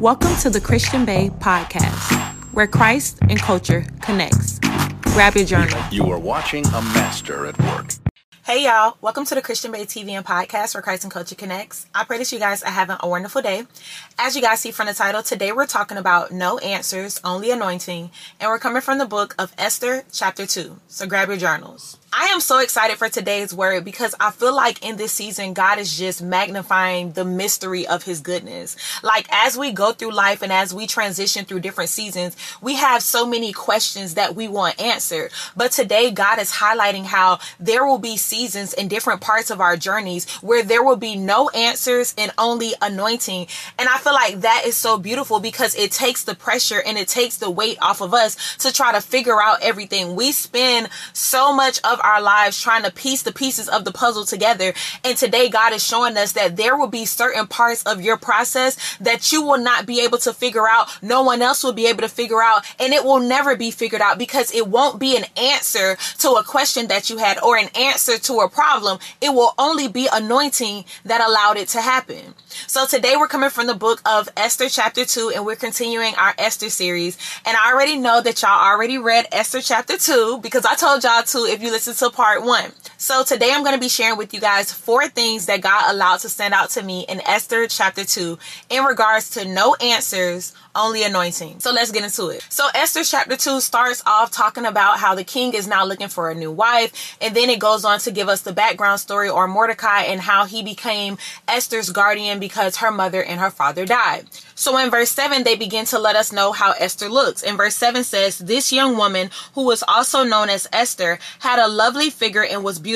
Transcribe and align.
Welcome 0.00 0.34
to 0.38 0.50
the 0.50 0.60
Christian 0.60 1.04
Bae 1.04 1.28
podcast, 1.38 2.12
where 2.52 2.66
Christ 2.66 3.18
and 3.28 3.38
culture 3.38 3.86
connects. 4.02 4.58
Grab 5.02 5.36
your 5.36 5.44
journal. 5.44 5.80
You 5.92 6.10
are 6.10 6.18
watching 6.18 6.66
a 6.66 6.82
master 6.82 7.46
at 7.46 7.56
work. 7.60 7.92
Hey 8.44 8.64
y'all, 8.64 8.98
welcome 9.00 9.24
to 9.24 9.34
the 9.34 9.40
Christian 9.40 9.70
Bae 9.70 9.84
TV 9.84 10.10
and 10.10 10.26
podcast 10.26 10.74
where 10.74 10.82
Christ 10.82 11.04
and 11.04 11.12
Culture 11.12 11.36
connects. 11.36 11.86
I 11.94 12.04
pray 12.04 12.18
that 12.18 12.30
you 12.32 12.38
guys 12.38 12.62
are 12.62 12.70
having 12.70 12.96
a 13.00 13.08
wonderful 13.08 13.40
day. 13.40 13.66
As 14.18 14.34
you 14.34 14.42
guys 14.42 14.60
see 14.60 14.72
from 14.72 14.86
the 14.86 14.94
title, 14.94 15.22
today 15.22 15.52
we're 15.52 15.64
talking 15.64 15.96
about 15.96 16.32
no 16.32 16.58
answers, 16.58 17.20
only 17.24 17.50
anointing, 17.52 18.10
and 18.40 18.50
we're 18.50 18.58
coming 18.58 18.82
from 18.82 18.98
the 18.98 19.06
book 19.06 19.34
of 19.38 19.54
Esther, 19.56 20.04
chapter 20.12 20.44
2. 20.44 20.76
So 20.88 21.06
grab 21.06 21.28
your 21.28 21.38
journals. 21.38 21.98
I 22.16 22.26
am 22.26 22.38
so 22.38 22.60
excited 22.60 22.96
for 22.96 23.08
today's 23.08 23.52
word 23.52 23.84
because 23.84 24.14
I 24.20 24.30
feel 24.30 24.54
like 24.54 24.84
in 24.86 24.96
this 24.96 25.10
season, 25.10 25.52
God 25.52 25.80
is 25.80 25.98
just 25.98 26.22
magnifying 26.22 27.10
the 27.10 27.24
mystery 27.24 27.88
of 27.88 28.04
his 28.04 28.20
goodness. 28.20 28.76
Like 29.02 29.26
as 29.32 29.58
we 29.58 29.72
go 29.72 29.90
through 29.90 30.12
life 30.12 30.40
and 30.40 30.52
as 30.52 30.72
we 30.72 30.86
transition 30.86 31.44
through 31.44 31.58
different 31.58 31.90
seasons, 31.90 32.36
we 32.60 32.76
have 32.76 33.02
so 33.02 33.26
many 33.26 33.52
questions 33.52 34.14
that 34.14 34.36
we 34.36 34.46
want 34.46 34.80
answered. 34.80 35.32
But 35.56 35.72
today, 35.72 36.12
God 36.12 36.38
is 36.38 36.52
highlighting 36.52 37.04
how 37.04 37.40
there 37.58 37.84
will 37.84 37.98
be 37.98 38.16
seasons 38.16 38.74
in 38.74 38.86
different 38.86 39.20
parts 39.20 39.50
of 39.50 39.60
our 39.60 39.76
journeys 39.76 40.30
where 40.34 40.62
there 40.62 40.84
will 40.84 40.94
be 40.94 41.16
no 41.16 41.48
answers 41.48 42.14
and 42.16 42.30
only 42.38 42.74
anointing. 42.80 43.48
And 43.76 43.88
I 43.88 43.98
feel 43.98 44.14
like 44.14 44.42
that 44.42 44.62
is 44.64 44.76
so 44.76 44.98
beautiful 44.98 45.40
because 45.40 45.74
it 45.74 45.90
takes 45.90 46.22
the 46.22 46.36
pressure 46.36 46.80
and 46.80 46.96
it 46.96 47.08
takes 47.08 47.38
the 47.38 47.50
weight 47.50 47.78
off 47.82 48.00
of 48.00 48.14
us 48.14 48.56
to 48.58 48.72
try 48.72 48.92
to 48.92 49.00
figure 49.00 49.42
out 49.42 49.62
everything. 49.62 50.14
We 50.14 50.30
spend 50.30 50.90
so 51.12 51.52
much 51.52 51.80
of 51.82 52.03
our 52.04 52.20
lives 52.20 52.60
trying 52.60 52.84
to 52.84 52.92
piece 52.92 53.22
the 53.22 53.32
pieces 53.32 53.68
of 53.68 53.84
the 53.84 53.92
puzzle 53.92 54.24
together. 54.24 54.72
And 55.02 55.16
today 55.16 55.48
God 55.48 55.72
is 55.72 55.84
showing 55.84 56.16
us 56.16 56.32
that 56.32 56.56
there 56.56 56.76
will 56.76 56.88
be 56.88 57.04
certain 57.04 57.46
parts 57.46 57.82
of 57.84 58.00
your 58.00 58.16
process 58.16 58.76
that 58.98 59.32
you 59.32 59.42
will 59.42 59.58
not 59.58 59.86
be 59.86 60.00
able 60.00 60.18
to 60.18 60.32
figure 60.32 60.68
out. 60.68 60.88
No 61.02 61.22
one 61.22 61.42
else 61.42 61.64
will 61.64 61.72
be 61.72 61.86
able 61.86 62.02
to 62.02 62.08
figure 62.08 62.42
out 62.42 62.64
and 62.78 62.92
it 62.92 63.04
will 63.04 63.20
never 63.20 63.56
be 63.56 63.70
figured 63.70 64.02
out 64.02 64.18
because 64.18 64.54
it 64.54 64.68
won't 64.68 64.98
be 64.98 65.16
an 65.16 65.24
answer 65.36 65.96
to 66.18 66.30
a 66.30 66.44
question 66.44 66.88
that 66.88 67.10
you 67.10 67.18
had 67.18 67.40
or 67.40 67.56
an 67.56 67.68
answer 67.74 68.18
to 68.18 68.40
a 68.40 68.48
problem. 68.48 68.98
It 69.20 69.32
will 69.32 69.54
only 69.58 69.88
be 69.88 70.08
anointing 70.12 70.84
that 71.04 71.26
allowed 71.26 71.56
it 71.56 71.68
to 71.68 71.80
happen. 71.80 72.34
So 72.66 72.86
today 72.86 73.14
we're 73.16 73.28
coming 73.28 73.50
from 73.50 73.66
the 73.66 73.74
book 73.74 74.00
of 74.06 74.28
Esther 74.36 74.68
chapter 74.68 75.04
2 75.04 75.32
and 75.34 75.44
we're 75.44 75.56
continuing 75.56 76.14
our 76.16 76.34
Esther 76.38 76.70
series. 76.70 77.18
And 77.44 77.56
I 77.56 77.72
already 77.72 77.96
know 77.96 78.20
that 78.20 78.42
y'all 78.42 78.50
already 78.50 78.98
read 78.98 79.26
Esther 79.32 79.60
chapter 79.60 79.96
2 79.96 80.40
because 80.42 80.64
I 80.64 80.74
told 80.74 81.02
y'all 81.04 81.22
to 81.22 81.38
if 81.50 81.62
you 81.62 81.70
listen 81.70 81.93
to 81.98 82.10
part 82.10 82.42
1. 82.42 82.72
So 82.96 83.24
today 83.24 83.50
I'm 83.52 83.64
going 83.64 83.74
to 83.74 83.80
be 83.80 83.88
sharing 83.88 84.16
with 84.16 84.32
you 84.32 84.40
guys 84.40 84.72
four 84.72 85.08
things 85.08 85.46
that 85.46 85.60
God 85.60 85.92
allowed 85.92 86.18
to 86.18 86.28
stand 86.28 86.54
out 86.54 86.70
to 86.70 86.82
me 86.82 87.04
in 87.08 87.20
Esther 87.22 87.66
chapter 87.66 88.04
2 88.04 88.38
in 88.70 88.84
regards 88.84 89.30
to 89.30 89.44
no 89.44 89.74
answers 89.74 90.54
only 90.76 91.04
anointing. 91.04 91.60
So 91.60 91.72
let's 91.72 91.90
get 91.90 92.04
into 92.04 92.28
it. 92.28 92.44
So 92.48 92.68
Esther 92.74 93.04
chapter 93.04 93.36
2 93.36 93.60
starts 93.60 94.02
off 94.06 94.30
talking 94.30 94.64
about 94.64 94.98
how 94.98 95.14
the 95.14 95.24
king 95.24 95.54
is 95.54 95.66
now 95.66 95.84
looking 95.84 96.08
for 96.08 96.30
a 96.30 96.34
new 96.34 96.50
wife. 96.50 97.16
And 97.20 97.34
then 97.34 97.50
it 97.50 97.60
goes 97.60 97.84
on 97.84 97.98
to 98.00 98.10
give 98.10 98.28
us 98.28 98.42
the 98.42 98.52
background 98.52 99.00
story 99.00 99.28
or 99.28 99.46
Mordecai 99.46 100.02
and 100.02 100.20
how 100.20 100.46
he 100.46 100.62
became 100.62 101.18
Esther's 101.46 101.90
guardian 101.90 102.38
because 102.40 102.76
her 102.76 102.90
mother 102.90 103.22
and 103.22 103.40
her 103.40 103.50
father 103.50 103.86
died. 103.86 104.26
So 104.56 104.78
in 104.78 104.90
verse 104.90 105.10
7, 105.10 105.44
they 105.44 105.56
begin 105.56 105.84
to 105.86 105.98
let 105.98 106.16
us 106.16 106.32
know 106.32 106.52
how 106.52 106.72
Esther 106.78 107.08
looks. 107.08 107.42
In 107.42 107.56
verse 107.56 107.74
7 107.74 108.04
says, 108.04 108.38
This 108.38 108.72
young 108.72 108.96
woman, 108.96 109.30
who 109.54 109.64
was 109.64 109.82
also 109.86 110.24
known 110.24 110.48
as 110.48 110.68
Esther, 110.72 111.18
had 111.40 111.58
a 111.58 111.68
lovely 111.68 112.10
figure 112.10 112.44
and 112.44 112.64
was 112.64 112.78
beautiful. 112.78 112.93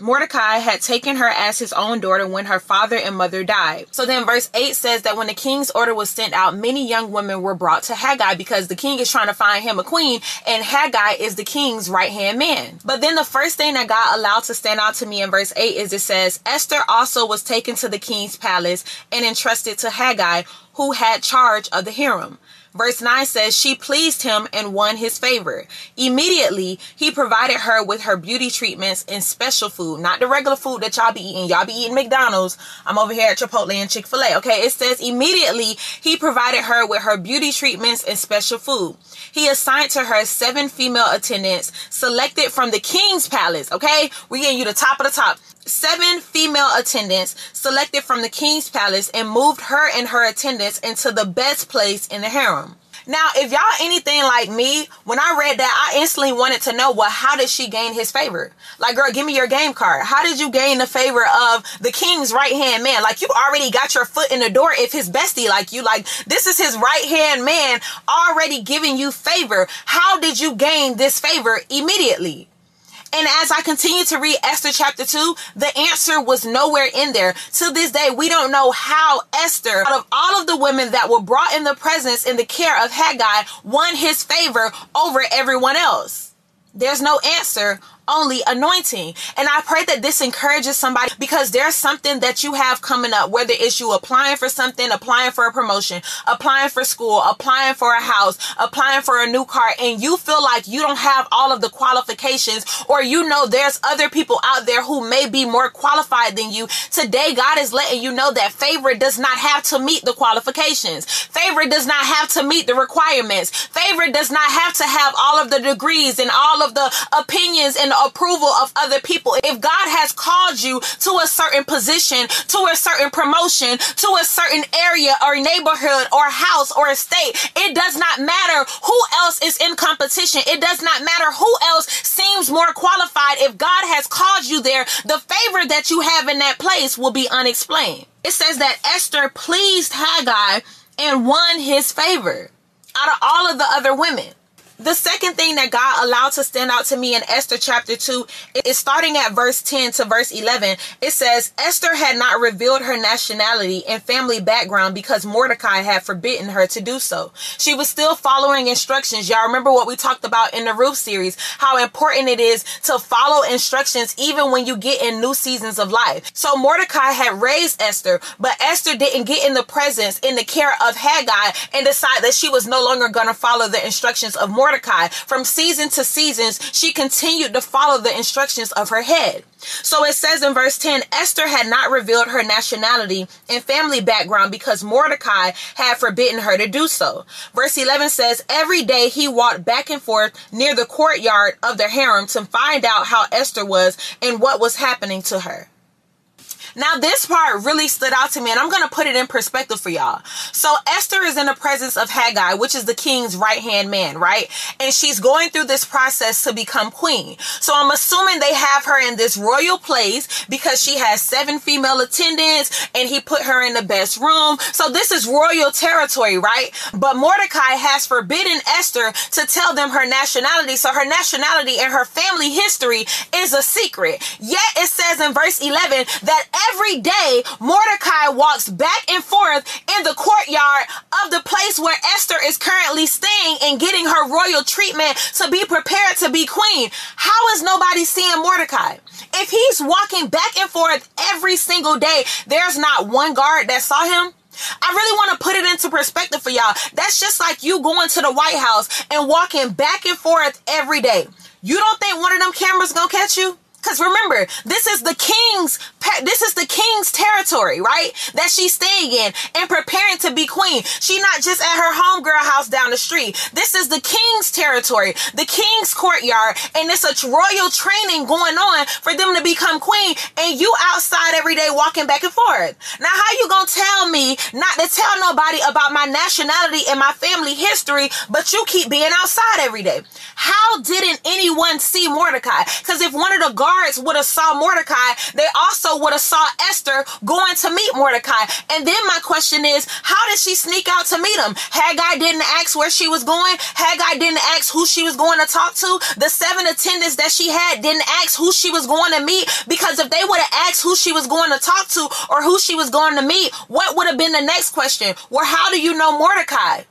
Mordecai 0.00 0.56
had 0.58 0.80
taken 0.80 1.16
her 1.16 1.28
as 1.28 1.58
his 1.58 1.72
own 1.72 2.00
daughter 2.00 2.26
when 2.26 2.46
her 2.46 2.60
father 2.60 2.96
and 2.96 3.16
mother 3.16 3.44
died. 3.44 3.86
So 3.90 4.06
then 4.06 4.26
verse 4.26 4.50
8 4.54 4.74
says 4.74 5.02
that 5.02 5.16
when 5.16 5.26
the 5.26 5.34
king's 5.34 5.70
order 5.70 5.94
was 5.94 6.10
sent 6.10 6.32
out, 6.32 6.56
many 6.56 6.88
young 6.88 7.10
women 7.10 7.42
were 7.42 7.54
brought 7.54 7.84
to 7.84 7.94
Hegai 7.94 8.36
because 8.36 8.68
the 8.68 8.76
king 8.76 8.98
is 8.98 9.10
trying 9.10 9.28
to 9.28 9.34
find 9.34 9.62
him 9.62 9.78
a 9.78 9.84
queen, 9.84 10.20
and 10.46 10.64
Hegai 10.64 11.18
is 11.18 11.36
the 11.36 11.44
king's 11.44 11.90
right 11.90 12.10
hand 12.10 12.38
man. 12.38 12.78
But 12.84 13.00
then 13.00 13.14
the 13.14 13.24
first 13.24 13.56
thing 13.56 13.74
that 13.74 13.88
God 13.88 14.18
allowed 14.18 14.44
to 14.44 14.54
stand 14.54 14.80
out 14.80 14.94
to 14.96 15.06
me 15.06 15.22
in 15.22 15.30
verse 15.30 15.52
8 15.56 15.76
is 15.76 15.92
it 15.92 16.00
says, 16.00 16.40
Esther 16.46 16.80
also 16.88 17.26
was 17.26 17.42
taken 17.42 17.74
to 17.76 17.88
the 17.88 17.98
king's 17.98 18.36
palace 18.36 18.84
and 19.12 19.24
entrusted 19.24 19.78
to 19.78 19.88
Hegai, 19.88 20.46
who 20.74 20.92
had 20.92 21.22
charge 21.22 21.68
of 21.70 21.84
the 21.84 21.90
harem. 21.90 22.38
Verse 22.72 23.02
9 23.02 23.26
says, 23.26 23.56
She 23.56 23.74
pleased 23.74 24.22
him 24.22 24.46
and 24.52 24.72
won 24.72 24.96
his 24.96 25.18
favor. 25.18 25.66
Immediately, 25.96 26.78
he 26.94 27.10
provided 27.10 27.56
her 27.56 27.84
with 27.84 28.02
her 28.02 28.16
beauty 28.16 28.48
treatments 28.48 29.04
and 29.08 29.24
special 29.24 29.68
food, 29.68 30.00
not 30.00 30.20
the 30.20 30.28
regular 30.28 30.56
food 30.56 30.82
that 30.82 30.96
y'all 30.96 31.12
be 31.12 31.20
eating. 31.20 31.48
Y'all 31.48 31.66
be 31.66 31.72
eating 31.72 31.94
McDonald's. 31.94 32.56
I'm 32.86 32.98
over 32.98 33.12
here 33.12 33.30
at 33.30 33.38
Chipotle 33.38 33.74
and 33.74 33.90
Chick 33.90 34.06
fil 34.06 34.22
A. 34.22 34.36
Okay, 34.38 34.62
it 34.62 34.70
says, 34.70 35.00
Immediately, 35.00 35.76
he 36.00 36.16
provided 36.16 36.62
her 36.62 36.86
with 36.86 37.02
her 37.02 37.16
beauty 37.16 37.50
treatments 37.50 38.04
and 38.04 38.16
special 38.16 38.58
food. 38.58 38.96
He 39.32 39.48
assigned 39.48 39.90
to 39.92 40.04
her 40.04 40.24
seven 40.24 40.68
female 40.68 41.10
attendants 41.10 41.72
selected 41.90 42.50
from 42.50 42.70
the 42.70 42.80
king's 42.80 43.28
palace. 43.28 43.72
Okay, 43.72 44.10
we 44.28 44.42
getting 44.42 44.58
you 44.60 44.64
the 44.64 44.74
top 44.74 45.00
of 45.00 45.06
the 45.06 45.12
top 45.12 45.38
seven 45.66 46.20
female 46.20 46.68
attendants 46.76 47.36
selected 47.52 48.02
from 48.02 48.22
the 48.22 48.28
king's 48.28 48.70
palace 48.70 49.10
and 49.10 49.28
moved 49.28 49.60
her 49.62 49.90
and 49.96 50.08
her 50.08 50.28
attendants 50.28 50.78
into 50.80 51.12
the 51.12 51.24
best 51.24 51.68
place 51.68 52.06
in 52.08 52.20
the 52.22 52.28
harem. 52.28 52.76
Now, 53.06 53.30
if 53.34 53.50
y'all 53.50 53.60
anything 53.80 54.22
like 54.22 54.50
me, 54.50 54.86
when 55.04 55.18
I 55.18 55.36
read 55.38 55.58
that, 55.58 55.90
I 55.92 55.98
instantly 55.98 56.32
wanted 56.32 56.60
to 56.62 56.76
know, 56.76 56.92
well, 56.92 57.10
how 57.10 57.34
did 57.34 57.48
she 57.48 57.68
gain 57.68 57.94
his 57.94 58.12
favor? 58.12 58.52
Like, 58.78 58.94
girl, 58.94 59.10
give 59.10 59.26
me 59.26 59.34
your 59.34 59.46
game 59.46 59.72
card. 59.72 60.04
How 60.04 60.22
did 60.22 60.38
you 60.38 60.50
gain 60.50 60.78
the 60.78 60.86
favor 60.86 61.24
of 61.24 61.64
the 61.80 61.90
king's 61.90 62.32
right 62.32 62.52
hand 62.52 62.84
man? 62.84 63.02
Like, 63.02 63.20
you 63.20 63.28
already 63.28 63.70
got 63.70 63.94
your 63.94 64.04
foot 64.04 64.30
in 64.30 64.40
the 64.40 64.50
door 64.50 64.70
if 64.74 64.92
his 64.92 65.10
bestie 65.10 65.48
like 65.48 65.72
you. 65.72 65.82
Like, 65.82 66.06
this 66.26 66.46
is 66.46 66.58
his 66.58 66.76
right 66.76 67.04
hand 67.06 67.44
man 67.44 67.80
already 68.08 68.62
giving 68.62 68.96
you 68.96 69.10
favor. 69.10 69.66
How 69.86 70.20
did 70.20 70.38
you 70.38 70.54
gain 70.54 70.96
this 70.96 71.18
favor 71.18 71.60
immediately? 71.70 72.48
And 73.12 73.26
as 73.42 73.50
I 73.50 73.62
continue 73.62 74.04
to 74.04 74.18
read 74.18 74.36
Esther 74.44 74.70
chapter 74.72 75.04
2, 75.04 75.34
the 75.56 75.76
answer 75.76 76.20
was 76.22 76.44
nowhere 76.44 76.88
in 76.94 77.12
there. 77.12 77.32
To 77.54 77.72
this 77.72 77.90
day, 77.90 78.10
we 78.16 78.28
don't 78.28 78.52
know 78.52 78.70
how 78.70 79.22
Esther, 79.34 79.84
out 79.86 79.98
of 79.98 80.06
all 80.12 80.40
of 80.40 80.46
the 80.46 80.56
women 80.56 80.92
that 80.92 81.10
were 81.10 81.20
brought 81.20 81.54
in 81.54 81.64
the 81.64 81.74
presence 81.74 82.24
in 82.24 82.36
the 82.36 82.44
care 82.44 82.84
of 82.84 82.92
Hegai, 82.92 83.64
won 83.64 83.96
his 83.96 84.22
favor 84.22 84.70
over 84.94 85.22
everyone 85.32 85.76
else. 85.76 86.34
There's 86.72 87.02
no 87.02 87.18
answer 87.38 87.80
only 88.08 88.40
anointing. 88.46 89.14
And 89.36 89.48
I 89.48 89.62
pray 89.64 89.84
that 89.84 90.02
this 90.02 90.20
encourages 90.20 90.76
somebody 90.76 91.12
because 91.18 91.50
there's 91.50 91.74
something 91.74 92.20
that 92.20 92.42
you 92.44 92.54
have 92.54 92.82
coming 92.82 93.12
up, 93.12 93.30
whether 93.30 93.52
it's 93.56 93.80
you 93.80 93.92
applying 93.92 94.36
for 94.36 94.48
something, 94.48 94.90
applying 94.90 95.32
for 95.32 95.46
a 95.46 95.52
promotion, 95.52 96.02
applying 96.26 96.68
for 96.70 96.84
school, 96.84 97.22
applying 97.22 97.74
for 97.74 97.94
a 97.94 98.00
house, 98.00 98.38
applying 98.58 99.02
for 99.02 99.22
a 99.22 99.26
new 99.26 99.44
car, 99.44 99.70
and 99.80 100.02
you 100.02 100.16
feel 100.16 100.42
like 100.42 100.66
you 100.68 100.80
don't 100.80 100.98
have 100.98 101.26
all 101.32 101.52
of 101.52 101.60
the 101.60 101.68
qualifications, 101.68 102.64
or 102.88 103.02
you 103.02 103.28
know 103.28 103.46
there's 103.46 103.80
other 103.84 104.08
people 104.08 104.40
out 104.44 104.66
there 104.66 104.84
who 104.84 105.08
may 105.08 105.28
be 105.28 105.44
more 105.44 105.70
qualified 105.70 106.36
than 106.36 106.50
you. 106.50 106.66
Today, 106.90 107.34
God 107.34 107.58
is 107.58 107.72
letting 107.72 108.02
you 108.02 108.12
know 108.12 108.32
that 108.32 108.52
favor 108.52 108.94
does 108.94 109.18
not 109.18 109.38
have 109.38 109.62
to 109.64 109.78
meet 109.78 110.04
the 110.04 110.12
qualifications. 110.12 111.06
Favor 111.06 111.66
does 111.66 111.86
not 111.86 112.04
have 112.04 112.28
to 112.30 112.42
meet 112.42 112.66
the 112.66 112.74
requirements. 112.74 113.50
Favor 113.66 114.10
does 114.10 114.30
not 114.30 114.50
have 114.50 114.74
to 114.74 114.84
have 114.84 115.14
all 115.18 115.38
of 115.38 115.50
the 115.50 115.60
degrees 115.60 116.18
and 116.18 116.30
all 116.32 116.62
of 116.62 116.74
the 116.74 116.90
opinions 117.18 117.76
and 117.80 117.89
approval 117.92 118.48
of 118.48 118.72
other 118.76 119.00
people. 119.00 119.34
If 119.44 119.60
God 119.60 119.86
has 119.98 120.12
called 120.12 120.62
you 120.62 120.80
to 120.80 121.20
a 121.22 121.26
certain 121.26 121.64
position, 121.64 122.28
to 122.28 122.68
a 122.70 122.76
certain 122.76 123.10
promotion, 123.10 123.78
to 123.78 124.08
a 124.20 124.24
certain 124.24 124.64
area 124.74 125.14
or 125.24 125.36
neighborhood 125.36 126.06
or 126.12 126.30
house 126.30 126.72
or 126.72 126.88
estate, 126.88 127.36
it 127.56 127.74
does 127.74 127.96
not 127.96 128.20
matter 128.20 128.70
who 128.84 128.98
else 129.14 129.40
is 129.42 129.56
in 129.58 129.76
competition. 129.76 130.42
It 130.46 130.60
does 130.60 130.82
not 130.82 131.02
matter 131.02 131.32
who 131.32 131.52
else 131.64 131.86
seems 131.88 132.50
more 132.50 132.72
qualified. 132.72 133.38
If 133.38 133.58
God 133.58 133.84
has 133.94 134.06
called 134.06 134.46
you 134.46 134.62
there, 134.62 134.84
the 135.04 135.18
favor 135.18 135.66
that 135.68 135.90
you 135.90 136.00
have 136.00 136.28
in 136.28 136.38
that 136.38 136.58
place 136.58 136.96
will 136.98 137.12
be 137.12 137.28
unexplained. 137.30 138.06
It 138.24 138.32
says 138.32 138.58
that 138.58 138.78
Esther 138.84 139.30
pleased 139.30 139.92
Hegai 139.92 140.62
and 140.98 141.26
won 141.26 141.58
his 141.58 141.92
favor 141.92 142.50
out 142.96 143.08
of 143.08 143.18
all 143.22 143.50
of 143.50 143.58
the 143.58 143.66
other 143.68 143.94
women. 143.94 144.34
The 144.80 144.94
second 144.94 145.34
thing 145.34 145.56
that 145.56 145.70
God 145.70 146.06
allowed 146.06 146.32
to 146.32 146.44
stand 146.44 146.70
out 146.70 146.86
to 146.86 146.96
me 146.96 147.14
in 147.14 147.20
Esther 147.28 147.58
chapter 147.58 147.96
2 147.96 148.26
is 148.64 148.78
starting 148.78 149.14
at 149.14 149.34
verse 149.34 149.60
10 149.60 149.92
to 149.92 150.06
verse 150.06 150.32
11. 150.32 150.78
It 151.02 151.10
says, 151.12 151.52
Esther 151.58 151.94
had 151.94 152.16
not 152.16 152.40
revealed 152.40 152.80
her 152.80 152.96
nationality 152.96 153.86
and 153.86 154.02
family 154.02 154.40
background 154.40 154.94
because 154.94 155.26
Mordecai 155.26 155.80
had 155.80 156.02
forbidden 156.02 156.48
her 156.48 156.66
to 156.68 156.80
do 156.80 156.98
so. 156.98 157.30
She 157.58 157.74
was 157.74 157.90
still 157.90 158.14
following 158.14 158.68
instructions. 158.68 159.28
Y'all 159.28 159.46
remember 159.46 159.70
what 159.70 159.86
we 159.86 159.96
talked 159.96 160.24
about 160.24 160.54
in 160.54 160.64
the 160.64 160.72
Ruth 160.72 160.96
series, 160.96 161.36
how 161.58 161.76
important 161.76 162.28
it 162.28 162.40
is 162.40 162.64
to 162.84 162.98
follow 162.98 163.42
instructions 163.52 164.14
even 164.18 164.50
when 164.50 164.64
you 164.64 164.78
get 164.78 165.02
in 165.02 165.20
new 165.20 165.34
seasons 165.34 165.78
of 165.78 165.92
life. 165.92 166.30
So 166.32 166.56
Mordecai 166.56 167.10
had 167.10 167.42
raised 167.42 167.82
Esther, 167.82 168.18
but 168.38 168.56
Esther 168.62 168.96
didn't 168.96 169.24
get 169.24 169.46
in 169.46 169.52
the 169.52 169.62
presence, 169.62 170.18
in 170.20 170.36
the 170.36 170.44
care 170.44 170.72
of 170.72 170.96
Hegai, 170.96 171.68
and 171.74 171.84
decide 171.84 172.22
that 172.22 172.32
she 172.32 172.48
was 172.48 172.66
no 172.66 172.82
longer 172.82 173.10
going 173.10 173.28
to 173.28 173.34
follow 173.34 173.68
the 173.68 173.84
instructions 173.84 174.36
of 174.36 174.48
Mordecai 174.48 174.69
Mordecai. 174.70 175.08
From 175.08 175.44
season 175.44 175.88
to 175.90 176.04
seasons, 176.04 176.60
she 176.72 176.92
continued 176.92 177.54
to 177.54 177.60
follow 177.60 178.00
the 178.00 178.16
instructions 178.16 178.70
of 178.72 178.90
her 178.90 179.02
head. 179.02 179.42
So 179.58 180.04
it 180.04 180.14
says 180.14 180.44
in 180.44 180.54
verse 180.54 180.78
10 180.78 181.02
Esther 181.12 181.48
had 181.48 181.66
not 181.66 181.90
revealed 181.90 182.28
her 182.28 182.44
nationality 182.44 183.26
and 183.48 183.64
family 183.64 184.00
background 184.00 184.52
because 184.52 184.84
Mordecai 184.84 185.50
had 185.74 185.96
forbidden 185.96 186.40
her 186.40 186.56
to 186.56 186.68
do 186.68 186.86
so. 186.86 187.26
Verse 187.52 187.76
11 187.76 188.10
says, 188.10 188.44
Every 188.48 188.84
day 188.84 189.08
he 189.08 189.26
walked 189.26 189.64
back 189.64 189.90
and 189.90 190.00
forth 190.00 190.32
near 190.52 190.76
the 190.76 190.86
courtyard 190.86 191.54
of 191.64 191.76
the 191.76 191.88
harem 191.88 192.28
to 192.28 192.44
find 192.44 192.84
out 192.84 193.06
how 193.06 193.24
Esther 193.32 193.66
was 193.66 193.98
and 194.22 194.40
what 194.40 194.60
was 194.60 194.76
happening 194.76 195.20
to 195.22 195.40
her. 195.40 195.68
Now, 196.80 196.96
this 196.96 197.26
part 197.26 197.62
really 197.62 197.88
stood 197.88 198.14
out 198.14 198.30
to 198.30 198.40
me, 198.40 198.50
and 198.50 198.58
I'm 198.58 198.70
going 198.70 198.82
to 198.82 198.88
put 198.88 199.06
it 199.06 199.14
in 199.14 199.26
perspective 199.26 199.78
for 199.78 199.90
y'all. 199.90 200.22
So, 200.52 200.74
Esther 200.86 201.22
is 201.24 201.36
in 201.36 201.44
the 201.44 201.54
presence 201.54 201.94
of 201.98 202.08
Hegai, 202.08 202.58
which 202.58 202.74
is 202.74 202.86
the 202.86 202.94
king's 202.94 203.36
right 203.36 203.60
hand 203.60 203.90
man, 203.90 204.16
right? 204.16 204.48
And 204.80 204.90
she's 204.90 205.20
going 205.20 205.50
through 205.50 205.64
this 205.64 205.84
process 205.84 206.42
to 206.44 206.54
become 206.54 206.90
queen. 206.90 207.36
So, 207.38 207.74
I'm 207.76 207.90
assuming 207.90 208.40
they 208.40 208.54
have 208.54 208.86
her 208.86 208.98
in 209.06 209.16
this 209.16 209.36
royal 209.36 209.76
place 209.76 210.46
because 210.46 210.82
she 210.82 210.96
has 210.96 211.20
seven 211.20 211.58
female 211.58 212.00
attendants 212.00 212.88
and 212.94 213.06
he 213.06 213.20
put 213.20 213.42
her 213.42 213.62
in 213.62 213.74
the 213.74 213.82
best 213.82 214.16
room. 214.16 214.56
So, 214.72 214.88
this 214.88 215.12
is 215.12 215.26
royal 215.26 215.70
territory, 215.72 216.38
right? 216.38 216.70
But 216.94 217.16
Mordecai 217.16 217.76
has 217.76 218.06
forbidden 218.06 218.58
Esther 218.66 219.12
to 219.32 219.46
tell 219.46 219.74
them 219.74 219.90
her 219.90 220.08
nationality. 220.08 220.76
So, 220.76 220.94
her 220.94 221.04
nationality 221.04 221.78
and 221.78 221.92
her 221.92 222.06
family 222.06 222.48
history 222.48 223.04
is 223.36 223.52
a 223.52 223.60
secret. 223.60 224.24
Yet, 224.40 224.60
it 224.78 224.88
says 224.88 225.20
in 225.20 225.34
verse 225.34 225.60
11 225.60 226.06
that 226.22 226.46
every 226.72 227.00
day 227.00 227.42
Mordecai 227.60 228.28
walks 228.30 228.68
back 228.68 229.10
and 229.10 229.22
forth 229.22 229.64
in 229.96 230.02
the 230.02 230.14
courtyard 230.14 230.86
of 231.24 231.30
the 231.30 231.42
place 231.44 231.78
where 231.78 231.96
Esther 232.14 232.36
is 232.44 232.58
currently 232.58 233.06
staying 233.06 233.58
and 233.62 233.80
getting 233.80 234.06
her 234.06 234.28
royal 234.28 234.64
treatment 234.64 235.16
to 235.34 235.50
be 235.50 235.64
prepared 235.64 236.16
to 236.18 236.30
be 236.30 236.46
queen. 236.46 236.90
How 237.16 237.48
is 237.54 237.62
nobody 237.62 238.04
seeing 238.04 238.42
Mordecai? 238.42 238.96
If 239.34 239.50
he's 239.50 239.80
walking 239.80 240.28
back 240.28 240.56
and 240.58 240.70
forth 240.70 241.08
every 241.32 241.56
single 241.56 241.98
day, 241.98 242.24
there's 242.46 242.78
not 242.78 243.08
one 243.08 243.34
guard 243.34 243.68
that 243.68 243.82
saw 243.82 244.04
him. 244.04 244.34
I 244.82 244.92
really 244.92 245.16
want 245.16 245.38
to 245.38 245.44
put 245.44 245.56
it 245.56 245.64
into 245.64 245.88
perspective 245.90 246.42
for 246.42 246.50
y'all. 246.50 246.74
That's 246.94 247.20
just 247.20 247.40
like 247.40 247.62
you 247.62 247.80
going 247.82 248.08
to 248.10 248.20
the 248.20 248.32
White 248.32 248.58
House 248.58 249.04
and 249.10 249.28
walking 249.28 249.70
back 249.70 250.04
and 250.06 250.18
forth 250.18 250.60
every 250.68 251.00
day. 251.00 251.26
You 251.62 251.76
don't 251.76 252.00
think 252.00 252.20
one 252.20 252.32
of 252.32 252.40
them 252.40 252.52
cameras 252.52 252.92
gonna 252.92 253.08
catch 253.08 253.36
you? 253.36 253.56
Because 253.82 254.00
remember, 254.00 254.46
this 254.64 254.86
is 254.86 255.02
the 255.02 255.14
king's 255.14 255.78
this 256.22 256.42
is 256.42 256.54
the 256.54 256.66
king's 256.66 257.12
territory, 257.12 257.80
right? 257.80 258.12
That 258.34 258.50
she's 258.50 258.74
staying 258.74 259.12
in 259.12 259.32
and 259.54 259.68
preparing 259.68 260.18
to 260.18 260.34
be 260.34 260.46
queen. 260.46 260.82
She 260.84 261.20
not 261.20 261.42
just 261.42 261.60
at 261.60 261.76
her 261.76 261.92
homegirl 261.94 262.44
house 262.44 262.68
down 262.68 262.90
the 262.90 262.96
street. 262.96 263.36
This 263.52 263.74
is 263.74 263.88
the 263.88 264.00
king's 264.00 264.50
territory, 264.50 265.14
the 265.34 265.46
king's 265.46 265.94
courtyard, 265.94 266.56
and 266.74 266.90
it's 266.90 267.04
a 267.04 267.14
royal 267.28 267.70
training 267.70 268.26
going 268.26 268.56
on 268.56 268.86
for 268.86 269.14
them 269.14 269.34
to 269.36 269.42
become 269.42 269.80
queen. 269.80 270.14
And 270.38 270.60
you 270.60 270.72
outside 270.92 271.34
every 271.34 271.54
day 271.54 271.68
walking 271.70 272.06
back 272.06 272.22
and 272.22 272.32
forth. 272.32 272.76
Now, 273.00 273.08
how 273.12 273.32
you 273.38 273.48
gonna 273.48 273.66
tell 273.66 274.08
me 274.10 274.36
not 274.52 274.74
to 274.78 274.88
tell 274.88 275.20
nobody 275.20 275.58
about 275.68 275.92
my 275.92 276.06
nationality 276.06 276.84
and 276.88 276.98
my 276.98 277.12
family 277.12 277.54
history, 277.54 278.08
but 278.28 278.52
you 278.52 278.64
keep 278.66 278.88
being 278.90 279.10
outside 279.12 279.60
every 279.60 279.82
day? 279.82 280.00
How 280.34 280.80
didn't 280.82 281.20
anyone 281.24 281.78
see 281.78 282.08
Mordecai? 282.08 282.64
Because 282.78 283.00
if 283.00 283.12
one 283.12 283.32
of 283.32 283.40
the 283.40 283.54
guards 283.54 283.98
would 283.98 284.16
have 284.16 284.24
saw 284.24 284.58
Mordecai, 284.58 285.14
they 285.34 285.46
also 285.54 285.99
would 286.00 286.12
have 286.12 286.20
saw 286.20 286.44
Esther 286.68 287.04
going 287.24 287.54
to 287.56 287.70
meet 287.70 287.90
Mordecai. 287.94 288.44
And 288.70 288.86
then 288.86 289.02
my 289.06 289.18
question 289.22 289.64
is, 289.64 289.86
how 290.02 290.28
did 290.30 290.38
she 290.38 290.54
sneak 290.54 290.88
out 290.88 291.06
to 291.06 291.18
meet 291.20 291.36
him? 291.36 291.54
Hegai 291.54 292.18
didn't 292.18 292.42
ask 292.60 292.76
where 292.76 292.90
she 292.90 293.08
was 293.08 293.24
going. 293.24 293.56
Hegai 293.56 294.18
didn't 294.18 294.42
ask 294.56 294.72
who 294.72 294.86
she 294.86 295.02
was 295.02 295.16
going 295.16 295.40
to 295.40 295.46
talk 295.46 295.74
to. 295.74 296.00
The 296.16 296.28
seven 296.28 296.66
attendants 296.66 297.16
that 297.16 297.30
she 297.30 297.50
had 297.50 297.82
didn't 297.82 298.08
ask 298.22 298.38
who 298.38 298.52
she 298.52 298.70
was 298.70 298.86
going 298.86 299.12
to 299.18 299.24
meet 299.24 299.48
because 299.68 299.98
if 299.98 300.10
they 300.10 300.22
would 300.24 300.40
have 300.40 300.68
asked 300.68 300.82
who 300.82 300.96
she 300.96 301.12
was 301.12 301.26
going 301.26 301.50
to 301.52 301.58
talk 301.58 301.88
to 301.88 302.08
or 302.30 302.42
who 302.42 302.58
she 302.58 302.74
was 302.74 302.90
going 302.90 303.16
to 303.16 303.22
meet, 303.22 303.54
what 303.68 303.96
would 303.96 304.06
have 304.06 304.18
been 304.18 304.32
the 304.32 304.40
next 304.40 304.70
question? 304.70 305.14
Well, 305.30 305.44
how 305.44 305.70
do 305.70 305.80
you 305.80 305.94
know 305.94 306.18
Mordecai? 306.18 306.82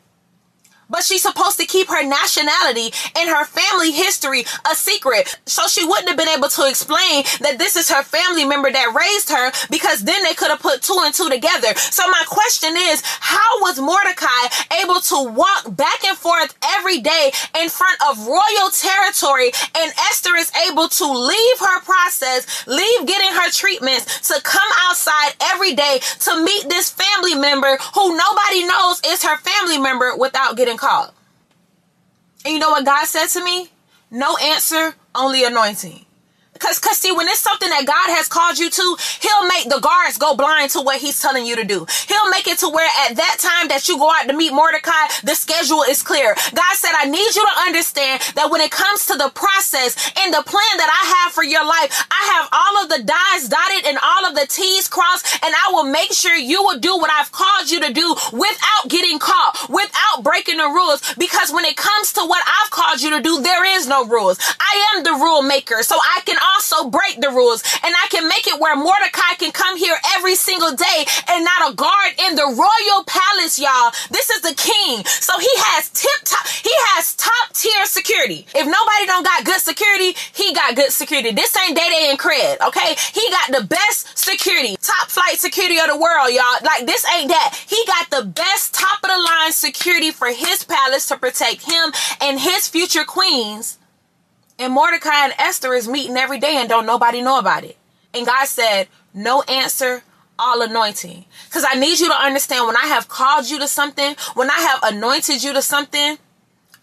But 0.90 1.04
she's 1.04 1.22
supposed 1.22 1.60
to 1.60 1.66
keep 1.66 1.88
her 1.88 2.04
nationality 2.04 2.92
and 3.16 3.30
her 3.30 3.46
family 3.46 3.92
history 3.92 4.44
a 4.70 4.76
secret. 4.76 5.40
So 5.46 5.68
she 5.68 5.86
wouldn't 5.86 6.10
have 6.10 6.18
been 6.18 6.30
able 6.30 6.50
to 6.50 6.68
explain 6.68 7.24
that 7.42 7.58
this 7.58 7.76
is 7.76 7.90
her 7.90 8.04
family 8.04 8.46
member 8.46 8.72
that 8.72 8.96
raised 8.98 9.30
her 9.30 9.52
because 9.70 10.04
then 10.04 10.24
they 10.24 10.34
could 10.34 10.50
have 10.50 10.60
put 10.60 10.82
two 10.82 10.98
and 11.04 11.14
two 11.14 11.30
together. 11.30 11.76
So 11.76 12.04
my 12.10 12.24
question 12.28 12.74
is, 12.76 13.02
how 13.06 13.62
was 13.62 13.80
Mordecai 13.80 14.50
able 14.82 15.00
to 15.14 15.30
walk 15.30 15.76
back 15.76 16.04
and 16.06 16.18
forth 16.18 16.58
every 16.80 17.00
day 17.00 17.32
in 17.60 17.70
front 17.70 18.00
of 18.10 18.26
royal 18.26 18.70
territory 18.74 19.52
and 19.78 19.94
Esther 20.10 20.36
is 20.36 20.52
able 20.70 20.90
to 20.90 21.06
leave 21.06 21.60
her 21.60 21.82
process, 21.82 22.66
leave 22.68 23.06
getting 23.06 23.32
her 23.32 23.50
treatments 23.52 24.28
to 24.30 24.42
come 24.42 24.70
outside 24.90 25.34
every 25.54 25.76
day 25.76 26.00
to 26.22 26.44
meet 26.44 26.68
this 26.70 26.90
family 26.90 27.36
member 27.36 27.78
who 27.94 28.18
nobody 28.18 28.66
knows 28.66 29.02
is 29.06 29.24
her 29.24 29.38
family 29.38 29.78
member 29.78 30.16
without 30.18 30.58
getting 30.58 30.78
called. 30.80 31.12
And 32.46 32.54
you 32.54 32.60
know 32.60 32.72
what 32.72 32.86
God 32.86 33.06
said 33.06 33.28
to 33.28 33.44
me? 33.44 33.70
No 34.10 34.38
answer, 34.38 34.96
only 35.14 35.44
anointing. 35.44 36.06
Cause, 36.60 36.78
cause 36.78 36.98
see, 37.00 37.12
when 37.12 37.28
it's 37.30 37.40
something 37.40 37.70
that 37.70 37.88
God 37.88 38.12
has 38.20 38.28
called 38.28 38.60
you 38.60 38.70
to, 38.70 38.98
He'll 39.24 39.48
make 39.48 39.72
the 39.72 39.80
guards 39.80 40.20
go 40.20 40.36
blind 40.36 40.72
to 40.76 40.82
what 40.82 41.00
He's 41.00 41.22
telling 41.22 41.46
you 41.46 41.56
to 41.56 41.64
do. 41.64 41.88
He'll 42.08 42.30
make 42.30 42.48
it 42.48 42.60
to 42.60 42.68
where 42.68 42.90
at 43.08 43.16
that 43.16 43.40
time 43.40 43.72
that 43.72 43.88
you 43.88 43.98
go 43.98 44.12
out 44.12 44.28
to 44.28 44.36
meet 44.36 44.52
Mordecai, 44.52 45.08
the 45.24 45.40
schedule 45.40 45.88
is 45.88 46.04
clear. 46.04 46.36
God 46.36 46.74
said, 46.76 46.92
I 47.00 47.08
need 47.08 47.32
you 47.32 47.44
to 47.48 47.56
understand 47.64 48.22
that 48.36 48.52
when 48.52 48.60
it 48.60 48.72
comes 48.76 49.08
to 49.08 49.16
the 49.16 49.32
process 49.32 49.96
and 50.20 50.36
the 50.36 50.44
plan 50.44 50.76
that 50.84 50.92
I 50.92 51.04
have 51.24 51.32
for 51.32 51.48
your 51.48 51.64
life, 51.64 51.96
I 52.12 52.22
have 52.36 52.46
all 52.52 52.84
of 52.84 52.92
the 52.92 53.08
I's 53.08 53.48
dotted 53.48 53.88
and 53.88 53.98
all 54.04 54.28
of 54.28 54.36
the 54.36 54.46
T's 54.46 54.92
crossed, 54.92 55.40
and 55.40 55.56
I 55.56 55.72
will 55.72 55.88
make 55.88 56.12
sure 56.12 56.36
you 56.36 56.62
will 56.64 56.80
do 56.80 56.98
what 56.98 57.10
I've 57.10 57.32
called 57.32 57.72
you 57.72 57.80
to 57.88 57.94
do 57.94 58.16
without 58.36 58.92
getting 58.92 59.18
caught, 59.18 59.68
without 59.70 59.89
breaking 60.22 60.58
the 60.58 60.68
rules. 60.68 61.02
Because 61.18 61.52
when 61.52 61.66
it 61.66 61.76
comes 61.76 62.14
to 62.14 62.22
what 62.22 62.44
I've 62.46 62.72
called 62.72 63.02
you 63.02 63.10
to 63.12 63.22
do, 63.22 63.42
there 63.42 63.66
is 63.66 63.88
no 63.88 64.06
rules. 64.06 64.38
I 64.60 64.94
am 64.96 65.04
the 65.04 65.14
rule 65.14 65.42
maker, 65.42 65.84
so 65.84 65.96
I 65.96 66.22
can 66.26 66.38
also 66.54 66.90
break 66.90 67.22
the 67.22 67.30
rules 67.30 67.64
and 67.84 67.94
I 67.96 68.08
can 68.10 68.28
make 68.28 68.48
it 68.48 68.60
where 68.60 68.76
Mordecai 68.76 69.36
can 69.38 69.52
come 69.52 69.78
here 69.78 69.96
every 70.16 70.36
single 70.36 70.72
day 70.76 71.06
and 71.30 71.44
not 71.44 71.72
a 71.72 71.76
guard 71.76 72.14
in 72.28 72.36
the 72.36 72.46
royal 72.46 73.04
palace, 73.06 73.60
y'all. 73.60 73.92
This 74.12 74.30
is 74.30 74.42
the 74.42 74.54
king. 74.56 75.04
So 75.06 75.38
he 75.40 75.52
has 75.74 75.90
tip 75.90 76.20
top, 76.26 76.48
he 76.48 76.72
has 76.94 77.16
top 77.16 77.54
tier 77.54 77.86
security. 77.86 78.46
If 78.56 78.66
nobody 78.66 79.06
don't 79.06 79.26
got 79.26 79.46
good 79.46 79.62
security, 79.62 80.16
he 80.34 80.54
got 80.54 80.76
good 80.76 80.92
security. 80.92 81.32
This 81.32 81.56
ain't 81.58 81.76
Day 81.76 81.90
Day 81.90 82.08
and 82.10 82.20
Craig, 82.20 82.58
okay? 82.62 82.96
He 83.14 83.24
got 83.32 83.62
the 83.62 83.68
best 83.68 84.18
security, 84.18 84.78
top 84.82 85.10
flight 85.10 85.38
security 85.38 85.80
of 85.80 85.88
the 85.88 85.98
world, 85.98 86.30
y'all. 86.30 86.60
Like 86.64 86.86
this 86.86 87.06
ain't 87.16 87.30
that. 87.30 87.56
He 87.68 87.84
got 87.86 88.10
the 88.10 88.26
best 88.28 88.74
top 88.74 89.04
of 89.04 89.10
the 89.10 89.18
line 89.18 89.52
security 89.52 90.12
for 90.20 90.28
his 90.28 90.64
palace 90.66 91.08
to 91.08 91.18
protect 91.18 91.64
him 91.64 91.92
and 92.22 92.40
his 92.40 92.68
future 92.68 93.06
queens 93.06 93.80
and 94.60 94.74
Mordecai 94.74 95.24
and 95.24 95.34
Esther 95.40 95.74
is 95.74 95.88
meeting 95.88 96.18
every 96.18 96.40
day 96.40 96.58
and 96.58 96.68
don't 96.68 96.86
nobody 96.86 97.22
know 97.22 97.40
about 97.40 97.64
it. 97.64 97.78
And 98.14 98.26
God 98.26 98.46
said, 98.46 98.90
no 99.14 99.42
answer, 99.44 100.04
all 100.38 100.62
anointing. 100.62 101.26
Because 101.46 101.66
I 101.68 101.80
need 101.80 102.00
you 102.00 102.10
to 102.10 102.22
understand 102.22 102.68
when 102.68 102.76
I 102.76 102.88
have 102.88 103.08
called 103.08 103.50
you 103.50 103.58
to 103.60 103.68
something, 103.68 104.16
when 104.34 104.52
I 104.52 104.60
have 104.60 104.94
anointed 104.94 105.42
you 105.44 105.54
to 105.54 105.62
something, 105.62 106.18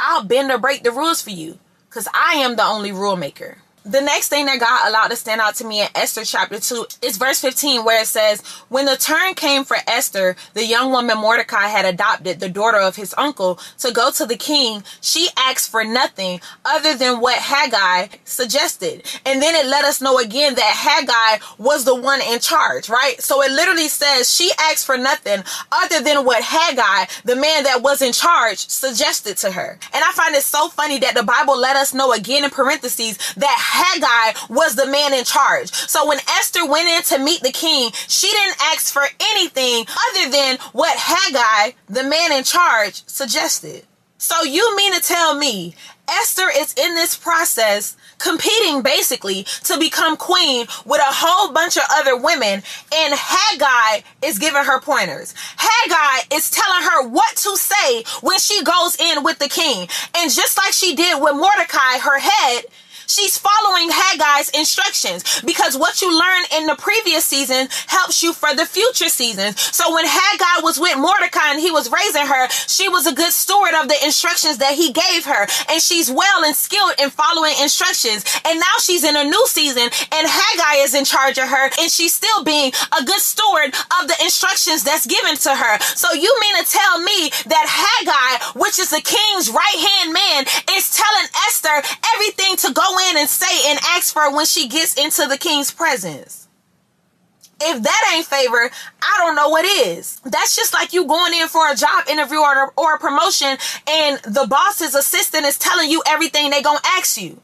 I'll 0.01 0.25
bend 0.25 0.51
or 0.51 0.59
break 0.59 0.83
the 0.83 0.91
rules 0.91 1.21
for 1.21 1.31
you. 1.31 1.59
Because 1.89 2.09
I 2.15 2.37
am 2.37 2.57
the 2.57 2.65
only 2.65 2.93
rule 2.93 3.17
maker 3.17 3.59
the 3.87 4.01
next 4.01 4.29
thing 4.29 4.47
that 4.47 4.59
God 4.59 4.89
allowed 4.89 5.09
to 5.09 5.17
stand 5.17 5.41
out 5.41 5.55
to 5.57 5.65
me 5.65 5.81
in 5.81 5.89
Esther 5.95 6.25
chapter 6.25 6.59
2 6.59 6.87
is 7.03 7.17
verse 7.17 7.41
15, 7.41 7.85
where 7.85 8.03
it 8.03 8.07
says, 8.07 8.43
When 8.69 8.85
the 8.85 8.97
turn 8.97 9.35
came 9.35 9.65
for 9.65 9.77
Esther, 9.87 10.37
the 10.55 10.67
young 10.67 10.91
woman 10.91 11.19
Mordecai 11.19 11.69
had 11.69 11.85
adopted, 11.85 12.41
the 12.41 12.49
daughter 12.49 12.79
of 12.79 12.97
his 12.97 13.15
uncle, 13.17 13.61
to 13.79 13.93
go 13.93 14.11
to 14.11 14.27
the 14.27 14.37
king, 14.37 14.83
she 15.01 15.29
asked 15.37 15.71
for 15.71 15.85
nothing 15.85 16.41
other 16.65 16.97
than 16.97 17.21
what 17.21 17.39
Hegai 17.39 18.11
suggested. 18.25 19.05
And 19.25 19.41
then 19.41 19.55
it 19.55 19.67
let 19.67 19.85
us 19.85 20.01
know 20.01 20.19
again 20.19 20.57
that 20.57 20.75
Hegai 21.39 21.59
was 21.59 21.85
the 21.85 21.95
one 21.95 22.21
in 22.21 22.41
charge, 22.41 22.89
right? 22.89 23.21
So 23.23 23.43
it 23.43 23.53
literally 23.53 23.89
says 23.89 24.35
she 24.35 24.51
asked 24.59 24.85
for 24.85 24.99
nothing 24.99 25.45
other 25.71 26.01
than 26.01 26.25
what 26.25 26.43
Hegai, 26.43 27.23
the 27.23 27.37
man 27.37 27.65
that 27.65 27.83
was 27.83 28.03
in 28.03 28.13
charge, 28.13 28.67
suggested 28.69 29.37
to 29.39 29.53
her. 29.53 29.79
And 29.93 30.05
I 30.05 30.13
find 30.13 30.35
it 30.35 30.43
so 30.43 30.69
funny 30.69 30.99
that 30.99 31.15
the 31.15 31.23
Bible 31.23 31.57
let 31.57 31.77
us 31.77 31.95
know 31.95 32.13
again 32.13 32.43
in 32.43 32.51
parentheses 32.51 33.19
that 33.37 33.76
Hegai 33.77 34.49
was 34.49 34.75
the 34.75 34.87
man 34.87 35.13
in 35.13 35.25
charge. 35.25 35.73
So 35.73 36.07
when 36.07 36.19
Esther 36.29 36.67
went 36.67 36.89
in 36.89 37.03
to 37.05 37.25
meet 37.25 37.43
the 37.43 37.53
king, 37.53 37.91
she 38.09 38.29
didn't 38.29 38.57
ask 38.73 38.93
for 38.93 39.05
anything 39.21 39.87
other 40.09 40.31
than 40.31 40.59
what 40.73 40.97
Hegai, 40.97 41.75
the 41.89 42.05
man 42.05 42.33
in 42.33 42.45
charge, 42.45 43.07
suggested. 43.07 43.85
So 44.19 44.43
you 44.43 44.77
mean 44.77 44.95
to 44.95 45.01
tell 45.01 45.35
me 45.35 45.75
Esther 46.09 46.49
is 46.57 46.73
in 46.75 46.95
this 46.95 47.17
process 47.17 47.97
competing 48.19 48.83
basically 48.83 49.45
to 49.65 49.79
become 49.79 50.17
queen 50.17 50.67
with 50.85 51.01
a 51.01 51.13
whole 51.13 51.53
bunch 51.53 51.77
of 51.77 51.83
other 51.91 52.17
women 52.17 52.63
and 52.95 53.15
Hegai 53.15 54.05
is 54.23 54.39
giving 54.39 54.65
her 54.65 54.81
pointers. 54.81 55.35
Hegai 55.59 56.35
is 56.35 56.51
telling 56.51 56.83
her 56.83 57.09
what 57.09 57.37
to 57.37 57.57
say 57.57 58.05
when 58.23 58.39
she 58.39 58.63
goes 58.63 58.97
in 58.99 59.23
with 59.23 59.39
the 59.39 59.49
king. 59.49 59.89
And 60.17 60.33
just 60.33 60.57
like 60.57 60.73
she 60.73 60.95
did 60.95 61.21
with 61.21 61.35
Mordecai, 61.35 61.99
her 61.99 62.19
head, 62.19 62.65
She's 63.07 63.39
following 63.39 63.91
Hegai's 63.91 64.51
instructions 64.51 65.41
because 65.43 65.77
what 65.77 66.03
you 66.03 66.11
learned 66.11 66.47
in 66.53 66.67
the 66.67 66.75
previous 66.75 67.25
season 67.25 67.69
helps 67.87 68.23
you 68.23 68.33
for 68.33 68.55
the 68.55 68.67
future 68.67 69.09
seasons. 69.09 69.61
So 69.61 69.95
when 69.95 70.07
Hegai 70.07 70.63
was 70.63 70.79
with 70.79 70.99
Mordecai 70.99 71.55
and 71.55 71.61
he 71.61 71.71
was 71.71 71.91
raising 71.91 72.27
her, 72.27 72.49
she 72.67 72.89
was 72.89 73.07
a 73.07 73.15
good 73.15 73.33
steward 73.33 73.75
of 73.75 73.89
the 73.89 73.97
instructions 74.05 74.59
that 74.59 74.75
he 74.75 74.93
gave 74.93 75.25
her. 75.25 75.47
And 75.71 75.81
she's 75.81 76.11
well 76.11 76.45
and 76.45 76.55
skilled 76.55 76.95
in 76.99 77.11
following 77.11 77.55
instructions. 77.63 78.25
And 78.45 78.59
now 78.59 78.77
she's 78.81 79.05
in 79.05 79.15
a 79.15 79.25
new 79.25 79.47
season 79.47 79.87
and 79.87 80.27
Hegai 80.27 80.85
is 80.85 80.95
in 80.95 81.05
charge 81.05 81.39
of 81.39 81.49
her 81.49 81.71
and 81.79 81.91
she's 81.91 82.15
still 82.15 82.43
being 82.43 82.73
a 82.99 83.05
good 83.05 83.21
steward 83.21 83.75
of 84.01 84.09
the 84.09 84.17
instructions 84.23 84.83
that's 84.83 85.07
given 85.07 85.37
to 85.47 85.55
her. 85.55 85.79
So 85.95 86.13
you 86.13 86.31
mean 86.41 86.65
to 86.65 86.67
tell 86.71 86.99
me 87.01 87.31
that 87.47 87.67
Hegai, 87.71 88.61
which 88.61 88.79
is 88.79 88.91
the 88.91 89.01
king's 89.01 89.51
right 89.51 89.79
hand 89.79 90.13
man, 90.13 90.45
is 90.75 90.91
telling 90.91 91.29
Esther 91.47 91.83
everything 92.15 92.57
to 92.67 92.73
go 92.73 92.96
in 92.99 93.17
and 93.17 93.29
say 93.29 93.71
and 93.71 93.79
ask 93.89 94.13
for 94.13 94.35
when 94.35 94.47
she 94.47 94.69
gets 94.69 94.95
into 94.95 95.27
the 95.27 95.39
king's 95.39 95.71
presence. 95.71 96.49
If 97.61 97.83
that 97.83 98.13
ain't 98.15 98.27
favor, 98.27 98.71
I 99.01 99.15
don't 99.19 99.35
know 99.35 99.49
what 99.49 99.65
is. 99.65 100.21
That's 100.25 100.55
just 100.55 100.75
like 100.75 100.93
you 100.93 101.07
going 101.07 101.33
in 101.33 101.49
for 101.49 101.71
a 101.71 101.75
job 101.75 102.05
interview 102.09 102.39
or, 102.39 102.73
or 102.77 102.95
a 102.97 102.99
promotion 102.99 103.57
and 103.89 104.19
the 104.25 104.47
boss's 104.49 104.95
assistant 104.95 105.47
is 105.47 105.57
telling 105.57 105.91
you 105.91 106.03
everything 106.07 106.51
they 106.51 106.61
gonna 106.61 106.81
ask 106.85 107.21
you. 107.21 107.41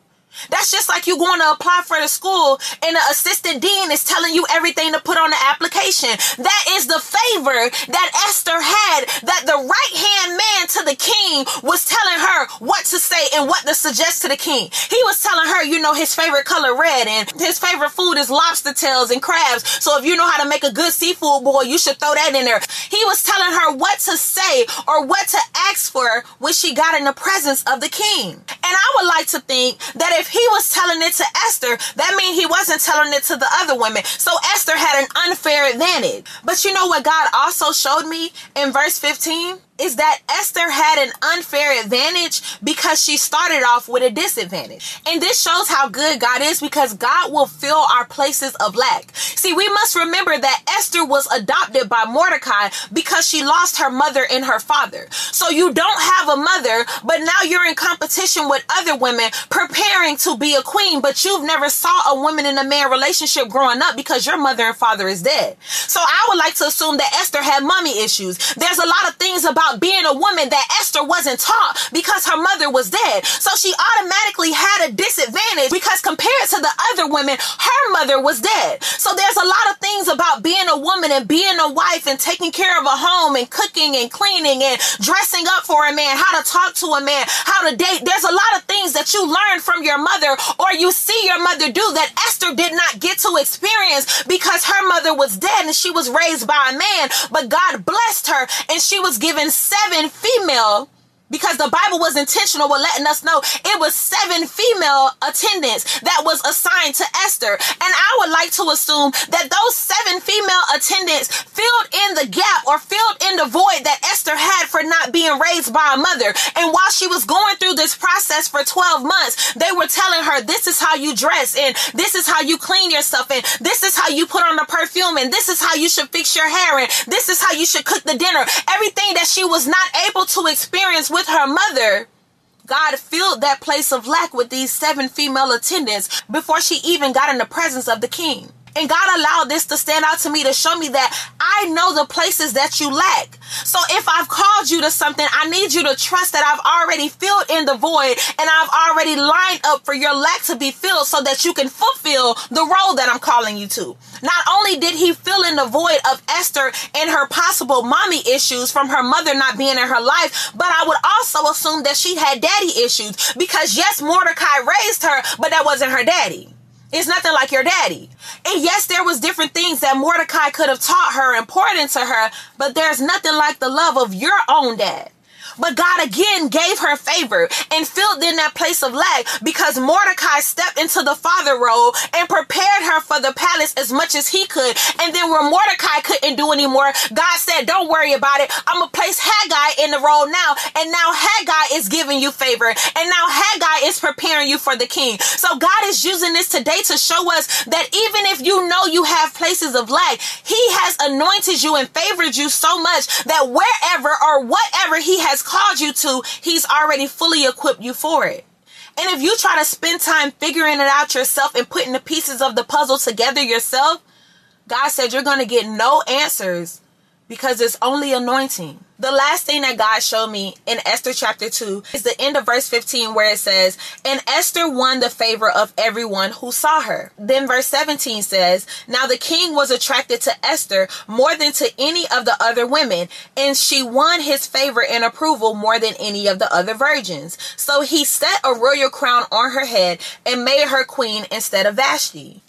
That's 0.50 0.70
just 0.70 0.88
like 0.88 1.06
you 1.06 1.18
going 1.18 1.40
to 1.40 1.52
apply 1.52 1.82
for 1.86 2.00
the 2.00 2.08
school 2.08 2.58
and 2.82 2.96
the 2.96 3.00
assistant 3.10 3.62
dean 3.62 3.90
is 3.90 4.04
telling 4.04 4.34
you 4.34 4.46
everything 4.50 4.92
to 4.92 5.00
put 5.00 5.18
on 5.18 5.30
the 5.30 5.36
application. 5.50 6.10
That 6.38 6.64
is 6.70 6.86
the 6.86 7.00
favor 7.00 7.70
that 7.92 8.10
Esther 8.26 8.60
had 8.60 9.00
that 9.28 9.42
the 9.46 9.58
right 9.58 9.94
hand 9.94 10.30
man 10.36 10.62
to 10.68 10.80
the 10.84 10.96
king 10.96 11.44
was 11.62 11.84
telling 11.84 12.18
her 12.18 12.46
what 12.64 12.84
to 12.86 12.98
say 12.98 13.28
and 13.34 13.48
what 13.48 13.66
to 13.66 13.74
suggest 13.74 14.22
to 14.22 14.28
the 14.28 14.36
king. 14.36 14.68
He 14.90 15.00
was 15.04 15.22
telling 15.22 15.46
her, 15.48 15.64
you 15.64 15.80
know, 15.80 15.94
his 15.94 16.14
favorite 16.14 16.44
color 16.44 16.78
red 16.78 17.06
and 17.06 17.30
his 17.40 17.58
favorite 17.58 17.90
food 17.90 18.14
is 18.14 18.30
lobster 18.30 18.72
tails 18.72 19.10
and 19.10 19.22
crabs. 19.22 19.68
So 19.82 19.98
if 19.98 20.04
you 20.04 20.16
know 20.16 20.28
how 20.28 20.42
to 20.42 20.48
make 20.48 20.64
a 20.64 20.72
good 20.72 20.92
seafood 20.92 21.44
boil, 21.44 21.64
you 21.64 21.78
should 21.78 21.98
throw 21.98 22.14
that 22.14 22.34
in 22.34 22.44
there. 22.44 22.60
He 22.90 23.02
was 23.04 23.22
telling 23.22 23.52
her 23.52 23.76
what 23.76 23.98
to 24.00 24.16
say 24.16 24.66
or 24.88 25.04
what 25.06 25.28
to 25.28 25.38
ask 25.70 25.92
for 25.92 26.24
when 26.38 26.52
she 26.52 26.74
got 26.74 26.98
in 26.98 27.04
the 27.04 27.12
presence 27.12 27.64
of 27.64 27.80
the 27.80 27.88
king. 27.88 28.32
And 28.32 28.72
I 28.72 28.92
would 28.96 29.06
like 29.06 29.26
to 29.28 29.40
think 29.40 29.78
that 29.94 30.16
if 30.18 30.22
he 30.29 30.45
was 30.50 30.71
telling 30.71 31.02
it 31.02 31.12
to 31.14 31.25
Esther, 31.47 31.76
that 31.97 32.14
means 32.17 32.38
he 32.38 32.47
wasn't 32.47 32.81
telling 32.81 33.12
it 33.12 33.23
to 33.25 33.37
the 33.37 33.49
other 33.61 33.79
women. 33.79 34.05
So 34.05 34.31
Esther 34.52 34.76
had 34.76 35.02
an 35.02 35.09
unfair 35.29 35.71
advantage. 35.71 36.26
But 36.45 36.64
you 36.64 36.73
know 36.73 36.87
what 36.87 37.05
God 37.05 37.29
also 37.35 37.73
showed 37.73 38.09
me 38.09 38.33
in 38.57 38.73
verse 38.73 38.99
15? 38.99 39.57
Is 39.81 39.97
that 39.97 40.21
Esther 40.31 40.71
had 40.71 41.07
an 41.07 41.12
unfair 41.23 41.81
advantage 41.83 42.43
because 42.62 43.02
she 43.02 43.17
started 43.17 43.64
off 43.64 43.88
with 43.88 44.02
a 44.02 44.11
disadvantage. 44.11 45.00
And 45.07 45.21
this 45.21 45.41
shows 45.41 45.69
how 45.69 45.88
good 45.88 46.21
God 46.21 46.43
is 46.43 46.61
because 46.61 46.95
God 46.95 47.33
will 47.33 47.47
fill 47.47 47.85
our 47.95 48.05
places 48.05 48.55
of 48.57 48.76
lack. 48.76 49.17
See, 49.17 49.52
we 49.52 49.69
must 49.71 49.97
remember 49.97 50.38
that 50.38 50.62
Esther 50.69 51.05
was 51.05 51.26
adopted 51.33 51.88
by 51.88 52.05
Mordecai 52.07 52.69
because 52.93 53.26
she 53.29 53.43
lost 53.43 53.79
her 53.79 53.91
mother 53.91 54.26
and 54.31 54.45
her 54.45 54.61
father. 54.61 55.09
So 55.11 55.49
you 55.49 55.73
don't 55.73 56.00
have 56.00 56.29
a 56.29 56.37
mother, 56.37 56.85
but 57.05 57.19
now 57.19 57.43
you're 57.45 57.67
in 57.67 57.75
competition 57.75 58.49
with 58.49 58.64
other 58.69 58.97
women 58.97 59.31
preparing 59.50 60.17
to 60.19 60.37
be 60.37 60.55
a 60.55 60.62
queen, 60.62 61.00
but 61.00 61.25
you've 61.25 61.45
never 61.45 61.69
saw 61.69 62.12
a 62.12 62.21
woman 62.21 62.47
and 62.47 62.59
a 62.59 62.64
man 62.64 62.91
relationship 62.91 63.49
growing 63.49 63.81
up 63.83 63.97
because 63.97 64.26
your 64.26 64.38
mother 64.38 64.64
and 64.64 64.76
father 64.76 65.09
is 65.09 65.23
dead. 65.23 65.57
So 65.62 66.00
I 66.00 66.26
would 66.29 66.38
like 66.38 66.55
to 66.57 66.67
assume 66.67 66.99
that 66.99 67.12
Esther 67.14 67.43
had 67.43 67.64
mommy 67.64 68.02
issues. 68.02 68.55
There's 68.55 68.79
a 68.79 68.87
lot 68.87 69.09
of 69.09 69.17
things 69.17 69.45
about 69.45 69.62
about 69.62 69.81
being 69.81 70.04
a 70.07 70.14
woman 70.14 70.49
that 70.50 70.66
Esther 70.81 71.04
wasn't 71.04 71.38
taught 71.38 71.78
because 71.92 72.26
her 72.26 72.37
mother 72.37 72.71
was 72.71 72.90
dead. 72.90 73.25
So 73.25 73.54
she 73.57 73.73
automatically 73.73 74.52
had 74.52 74.88
a 74.88 74.92
disadvantage 74.92 75.71
because 75.71 76.00
compared 76.00 76.49
to 76.50 76.59
the 76.59 76.73
other 76.92 77.12
women, 77.12 77.37
her 77.38 77.83
mother 77.92 78.21
was 78.21 78.40
dead. 78.40 78.83
So 78.83 79.14
there's 79.14 79.37
a 79.37 79.47
lot 79.47 79.66
of 79.71 79.76
things 79.78 80.09
about 80.09 80.42
being 80.42 80.69
a 80.69 80.78
woman 80.78 81.12
and 81.12 81.28
being 81.28 81.59
a 81.61 81.73
wife 81.73 82.07
and 82.07 82.19
taking 82.19 82.50
care 82.50 82.78
of 82.78 82.87
a 82.87 82.97
home 82.97 83.37
and 83.37 83.49
cooking 83.49 83.97
and 83.97 84.11
cleaning 84.11 84.62
and 84.62 84.81
dressing 85.00 85.47
up 85.49 85.64
for 85.64 85.87
a 85.87 85.95
man, 85.95 86.16
how 86.16 86.40
to 86.40 86.45
talk 86.49 86.75
to 86.83 86.87
a 86.99 87.00
man, 87.00 87.25
how 87.28 87.69
to 87.71 87.76
date. 87.76 88.02
There's 88.04 88.25
a 88.26 88.35
lot 88.35 88.52
of 88.57 88.64
things 88.64 88.92
that 88.95 89.14
you 89.14 89.23
learn 89.26 89.61
from 89.61 89.83
your 89.83 89.99
mother 89.99 90.37
or 90.59 90.73
you 90.75 90.90
see 90.90 91.19
your 91.25 91.42
mother 91.42 91.71
do 91.71 91.85
that 91.95 92.11
Esther 92.26 92.54
did 92.54 92.73
not 92.73 92.99
get 92.99 93.19
to 93.19 93.37
experience 93.38 94.23
because 94.25 94.64
her 94.64 94.88
mother 94.88 95.14
was 95.14 95.37
dead 95.37 95.66
and 95.66 95.75
she 95.75 95.90
was 95.90 96.11
raised 96.11 96.47
by 96.47 96.71
a 96.73 96.78
man, 96.78 97.09
but 97.31 97.49
God 97.49 97.85
blessed 97.85 98.26
her 98.28 98.47
and 98.69 98.81
she 98.81 98.99
was 98.99 99.19
given 99.19 99.51
seven 99.52 100.09
female 100.09 100.88
because 101.32 101.56
the 101.56 101.72
Bible 101.72 101.98
was 101.98 102.16
intentional 102.16 102.68
with 102.68 102.84
letting 102.84 103.06
us 103.08 103.24
know 103.24 103.40
it 103.40 103.80
was 103.80 103.96
seven 103.96 104.46
female 104.46 105.10
attendants 105.24 105.98
that 106.04 106.20
was 106.22 106.44
assigned 106.44 106.94
to 107.00 107.06
Esther. 107.24 107.56
And 107.56 107.90
I 107.90 108.10
would 108.20 108.30
like 108.30 108.52
to 108.60 108.68
assume 108.68 109.10
that 109.32 109.48
those 109.48 109.74
seven 109.74 110.20
female 110.20 110.64
attendants 110.76 111.32
filled 111.48 111.88
in 111.90 112.14
the 112.20 112.28
gap 112.28 112.68
or 112.68 112.78
filled 112.78 113.16
in 113.24 113.40
the 113.40 113.48
void 113.48 113.88
that 113.88 114.04
Esther 114.04 114.36
had 114.36 114.68
for 114.68 114.84
not 114.84 115.10
being 115.10 115.32
raised 115.40 115.72
by 115.72 115.96
a 115.96 115.96
mother. 115.96 116.36
And 116.54 116.70
while 116.70 116.92
she 116.92 117.08
was 117.08 117.24
going 117.24 117.56
through 117.56 117.74
this 117.74 117.96
process 117.96 118.46
for 118.46 118.62
12 118.62 119.02
months, 119.02 119.54
they 119.54 119.72
were 119.72 119.88
telling 119.88 120.22
her, 120.22 120.44
this 120.44 120.68
is 120.68 120.78
how 120.78 120.94
you 120.94 121.16
dress 121.16 121.56
and 121.56 121.74
this 121.94 122.14
is 122.14 122.28
how 122.28 122.42
you 122.42 122.58
clean 122.58 122.90
yourself 122.90 123.30
and 123.30 123.42
this 123.60 123.82
is 123.82 123.96
how 123.96 124.08
you 124.08 124.26
put 124.26 124.44
on 124.44 124.56
the 124.56 124.66
perfume 124.68 125.16
and 125.16 125.32
this 125.32 125.48
is 125.48 125.60
how 125.60 125.74
you 125.74 125.88
should 125.88 126.08
fix 126.10 126.36
your 126.36 126.48
hair 126.48 126.78
and 126.78 126.90
this 127.08 127.28
is 127.28 127.40
how 127.40 127.52
you 127.52 127.64
should 127.64 127.84
cook 127.84 128.02
the 128.02 128.18
dinner. 128.18 128.44
Everything 128.68 129.14
that 129.14 129.26
she 129.26 129.44
was 129.44 129.66
not 129.66 129.88
able 130.08 130.26
to 130.26 130.46
experience 130.46 131.10
with 131.10 131.22
with 131.23 131.29
her 131.29 131.47
mother, 131.47 132.09
God 132.67 132.99
filled 132.99 133.41
that 133.43 133.61
place 133.61 133.93
of 133.93 134.09
lack 134.09 134.35
with 134.35 134.50
these 134.50 134.73
seven 134.73 135.09
female 135.09 135.52
attendants 135.52 136.23
before 136.31 136.61
she 136.61 136.81
even 136.85 137.12
got 137.12 137.31
in 137.31 137.38
the 137.38 137.45
presence 137.45 137.87
of 137.88 138.00
the 138.00 138.09
king. 138.09 138.49
And 138.75 138.88
God 138.88 139.19
allowed 139.19 139.50
this 139.50 139.67
to 139.67 139.76
stand 139.76 140.05
out 140.07 140.19
to 140.21 140.31
me 140.31 140.45
to 140.45 140.52
show 140.52 140.76
me 140.79 140.88
that 140.88 141.31
I 141.38 141.69
know 141.69 141.95
the 141.95 142.07
places 142.07 142.55
that 142.55 142.81
you 142.81 142.91
lack. 142.91 143.38
So 143.64 143.79
if 143.91 144.09
I've 144.09 144.29
called 144.29 144.71
you 144.71 144.81
to 144.81 144.91
something, 144.91 145.26
I 145.31 145.49
need 145.50 145.75
you 145.75 145.83
to 145.88 145.95
trust 145.97 146.33
that 146.33 146.43
I've 146.43 146.64
already 146.64 147.09
filled 147.09 147.50
in 147.50 147.67
the 147.67 147.75
void 147.75 148.17
and 148.38 148.49
I've 148.49 148.71
already 148.91 149.17
lined 149.17 149.61
up 149.64 149.85
for 149.85 149.95
your 149.95 150.14
lack 150.14 150.43
to 150.45 150.57
be 150.57 150.71
filled 150.71 151.07
so 151.07 151.21
that 151.23 151.45
you 151.45 151.52
can 151.52 151.69
fulfill 151.69 152.35
the 152.50 152.62
role 152.62 152.97
that 152.97 153.11
I'm 153.12 153.21
calling 153.21 153.59
you 153.59 153.67
to. 153.69 153.97
Not 154.23 154.45
only 154.50 154.79
did 154.79 154.95
he 154.95 155.12
fill 155.12 155.43
in 155.45 155.57
the 155.57 155.67
void 155.67 155.99
of 156.11 156.23
Esther 156.29 156.73
and 156.95 157.11
her 157.11 157.29
possible 157.29 157.83
mommy 157.83 158.21
issues 158.21 158.73
from 158.73 158.88
her 158.88 159.02
mother 159.02 159.35
not 159.35 159.59
being 159.59 159.76
in 159.76 159.88
her 159.88 160.00
life, 160.00 160.52
but 160.55 160.69
I 160.69 160.85
would 160.87 160.99
also 161.05 161.50
assume 161.50 161.83
that 161.83 161.97
she 161.97 162.17
had 162.17 162.41
daddy 162.41 162.73
issues 162.85 163.35
because 163.35 163.76
yes, 163.76 164.00
Mordecai 164.00 164.59
raised 164.64 165.02
her, 165.02 165.23
but 165.38 165.50
that 165.50 165.64
wasn't 165.64 165.93
her 165.93 166.05
daddy. 166.05 166.49
It's 166.92 167.08
nothing 167.08 167.32
like 167.32 167.50
your 167.50 167.64
daddy. 167.64 168.11
And 168.46 168.62
yes, 168.62 168.87
there 168.87 169.02
was 169.02 169.18
different 169.18 169.52
things 169.52 169.80
that 169.80 169.96
Mordecai 169.96 170.50
could 170.50 170.68
have 170.68 170.80
taught 170.80 171.14
her 171.14 171.37
important 171.37 171.90
to 171.92 172.00
her, 172.00 172.30
but 172.58 172.75
there's 172.75 173.00
nothing 173.00 173.34
like 173.34 173.58
the 173.58 173.70
love 173.70 173.96
of 173.96 174.14
your 174.14 174.38
own 174.49 174.76
dad. 174.76 175.11
But 175.59 175.76
God 175.76 176.06
again 176.06 176.49
gave 176.49 176.78
her 176.78 176.97
favor 176.97 177.49
and 177.73 177.87
filled 177.87 178.23
in 178.23 178.37
that 178.37 178.54
place 178.54 178.82
of 178.82 178.92
lack 178.92 179.26
because 179.42 179.78
Mordecai 179.78 180.40
stepped 180.40 180.78
into 180.78 181.02
the 181.02 181.14
father 181.14 181.59
role 181.59 181.94
and 182.14 182.28
prepared 182.28 182.82
her 182.85 183.00
for 183.00 183.21
the 183.21 183.32
palace 183.37 183.75
as 183.76 183.92
much 183.92 184.14
as 184.14 184.28
he 184.28 184.47
could. 184.47 184.76
And 185.00 185.14
then 185.14 185.30
when 185.30 185.50
Mordecai 185.50 186.00
couldn't 186.02 186.37
do 186.37 186.52
anymore, 186.52 186.92
God 187.12 187.37
said, 187.38 187.66
Don't 187.66 187.88
worry 187.90 188.12
about 188.12 188.40
it. 188.40 188.50
I'm 188.66 188.80
going 188.80 188.90
to 188.90 188.97
place 188.97 189.21
Hegai 189.21 189.85
in 189.85 189.90
the 189.90 190.00
role 190.00 190.26
now. 190.26 190.56
And 190.78 190.90
now 190.90 191.12
Hegai 191.12 191.76
is 191.78 191.88
giving 191.88 192.18
you 192.21 192.30
favor. 192.30 192.66
And 192.66 193.06
now 193.09 193.26
Hegai 193.28 193.88
is 193.88 194.00
preparing 194.00 194.49
you 194.49 194.59
for 194.59 194.76
the 194.76 194.87
king. 194.87 195.18
So 195.18 195.59
God 195.59 195.82
is 195.87 196.04
using 196.04 196.32
this 196.32 196.49
today 196.49 196.80
to 196.87 196.97
show 196.97 197.30
us 197.32 197.64
that 197.64 197.88
even 197.92 198.26
if 198.32 198.40
you 198.44 198.68
know 198.68 198.87
you 198.87 199.04
have 199.04 199.35
places 199.35 199.75
of 199.75 199.90
lack, 199.90 200.21
he 200.21 200.61
has 200.82 200.97
anointed 201.00 201.62
you 201.62 201.76
and 201.76 201.88
favored 201.90 202.37
you 202.37 202.49
so 202.49 202.80
much 202.80 203.25
that 203.25 203.49
wherever 203.49 204.11
or 204.11 204.44
whatever 204.44 205.00
he 205.00 205.21
has 205.21 205.42
called 205.52 205.80
you 205.80 205.92
to, 205.92 206.23
He's 206.40 206.64
already 206.66 207.06
fully 207.06 207.44
equipped 207.44 207.82
you 207.82 207.92
for 207.92 208.26
it. 208.26 208.44
And 208.99 209.11
if 209.11 209.23
you 209.23 209.37
try 209.37 209.59
to 209.59 209.64
spend 209.64 210.00
time 210.00 210.30
figuring 210.32 210.75
it 210.75 210.80
out 210.80 211.14
yourself 211.14 211.54
and 211.54 211.68
putting 211.68 211.92
the 211.92 212.00
pieces 212.00 212.42
of 212.42 212.56
the 212.56 212.64
puzzle 212.64 212.99
together 212.99 213.42
yourself, 213.42 214.02
God 214.68 214.88
said 214.88 215.12
you're 215.12 215.23
going 215.23 215.38
to 215.38 215.47
get 215.47 215.66
no 215.66 216.02
answers 216.02 216.80
because 217.28 217.61
it's 217.61 217.78
only 217.80 218.12
anointing. 218.12 218.78
The 219.02 219.11
last 219.11 219.47
thing 219.47 219.62
that 219.62 219.78
God 219.78 220.00
showed 220.00 220.28
me 220.28 220.54
in 220.64 220.78
Esther 220.87 221.12
chapter 221.12 221.50
2 221.50 221.82
is 221.92 222.04
the 222.04 222.14
end 222.21 222.37
of 222.37 222.47
verse 222.47 222.68
15 222.68 223.14
where 223.14 223.32
it 223.32 223.38
says, 223.38 223.76
And 224.04 224.23
Esther 224.28 224.71
won 224.71 225.00
the 225.00 225.11
favor 225.11 225.50
of 225.50 225.75
everyone 225.76 226.30
who 226.30 226.52
saw 226.52 226.82
her. 226.82 227.11
Then 227.18 227.49
verse 227.49 227.66
17 227.66 228.23
says, 228.23 228.64
Now 228.87 229.09
the 229.09 229.16
king 229.16 229.56
was 229.56 229.73
attracted 229.73 230.21
to 230.21 230.47
Esther 230.47 230.87
more 231.09 231.37
than 231.37 231.50
to 231.54 231.68
any 231.80 232.04
of 232.16 232.26
the 232.26 232.37
other 232.38 232.64
women, 232.64 233.09
and 233.37 233.56
she 233.56 233.82
won 233.82 234.21
his 234.21 234.47
favor 234.47 234.85
and 234.88 235.02
approval 235.02 235.54
more 235.54 235.80
than 235.80 235.94
any 235.99 236.28
of 236.28 236.38
the 236.38 236.54
other 236.54 236.75
virgins. 236.75 237.37
So 237.56 237.80
he 237.80 238.04
set 238.04 238.38
a 238.44 238.54
royal 238.54 238.88
crown 238.88 239.25
on 239.32 239.50
her 239.50 239.66
head 239.66 240.00
and 240.25 240.44
made 240.44 240.68
her 240.68 240.85
queen 240.85 241.26
instead 241.32 241.66
of 241.66 241.75
Vashti. 241.75 242.40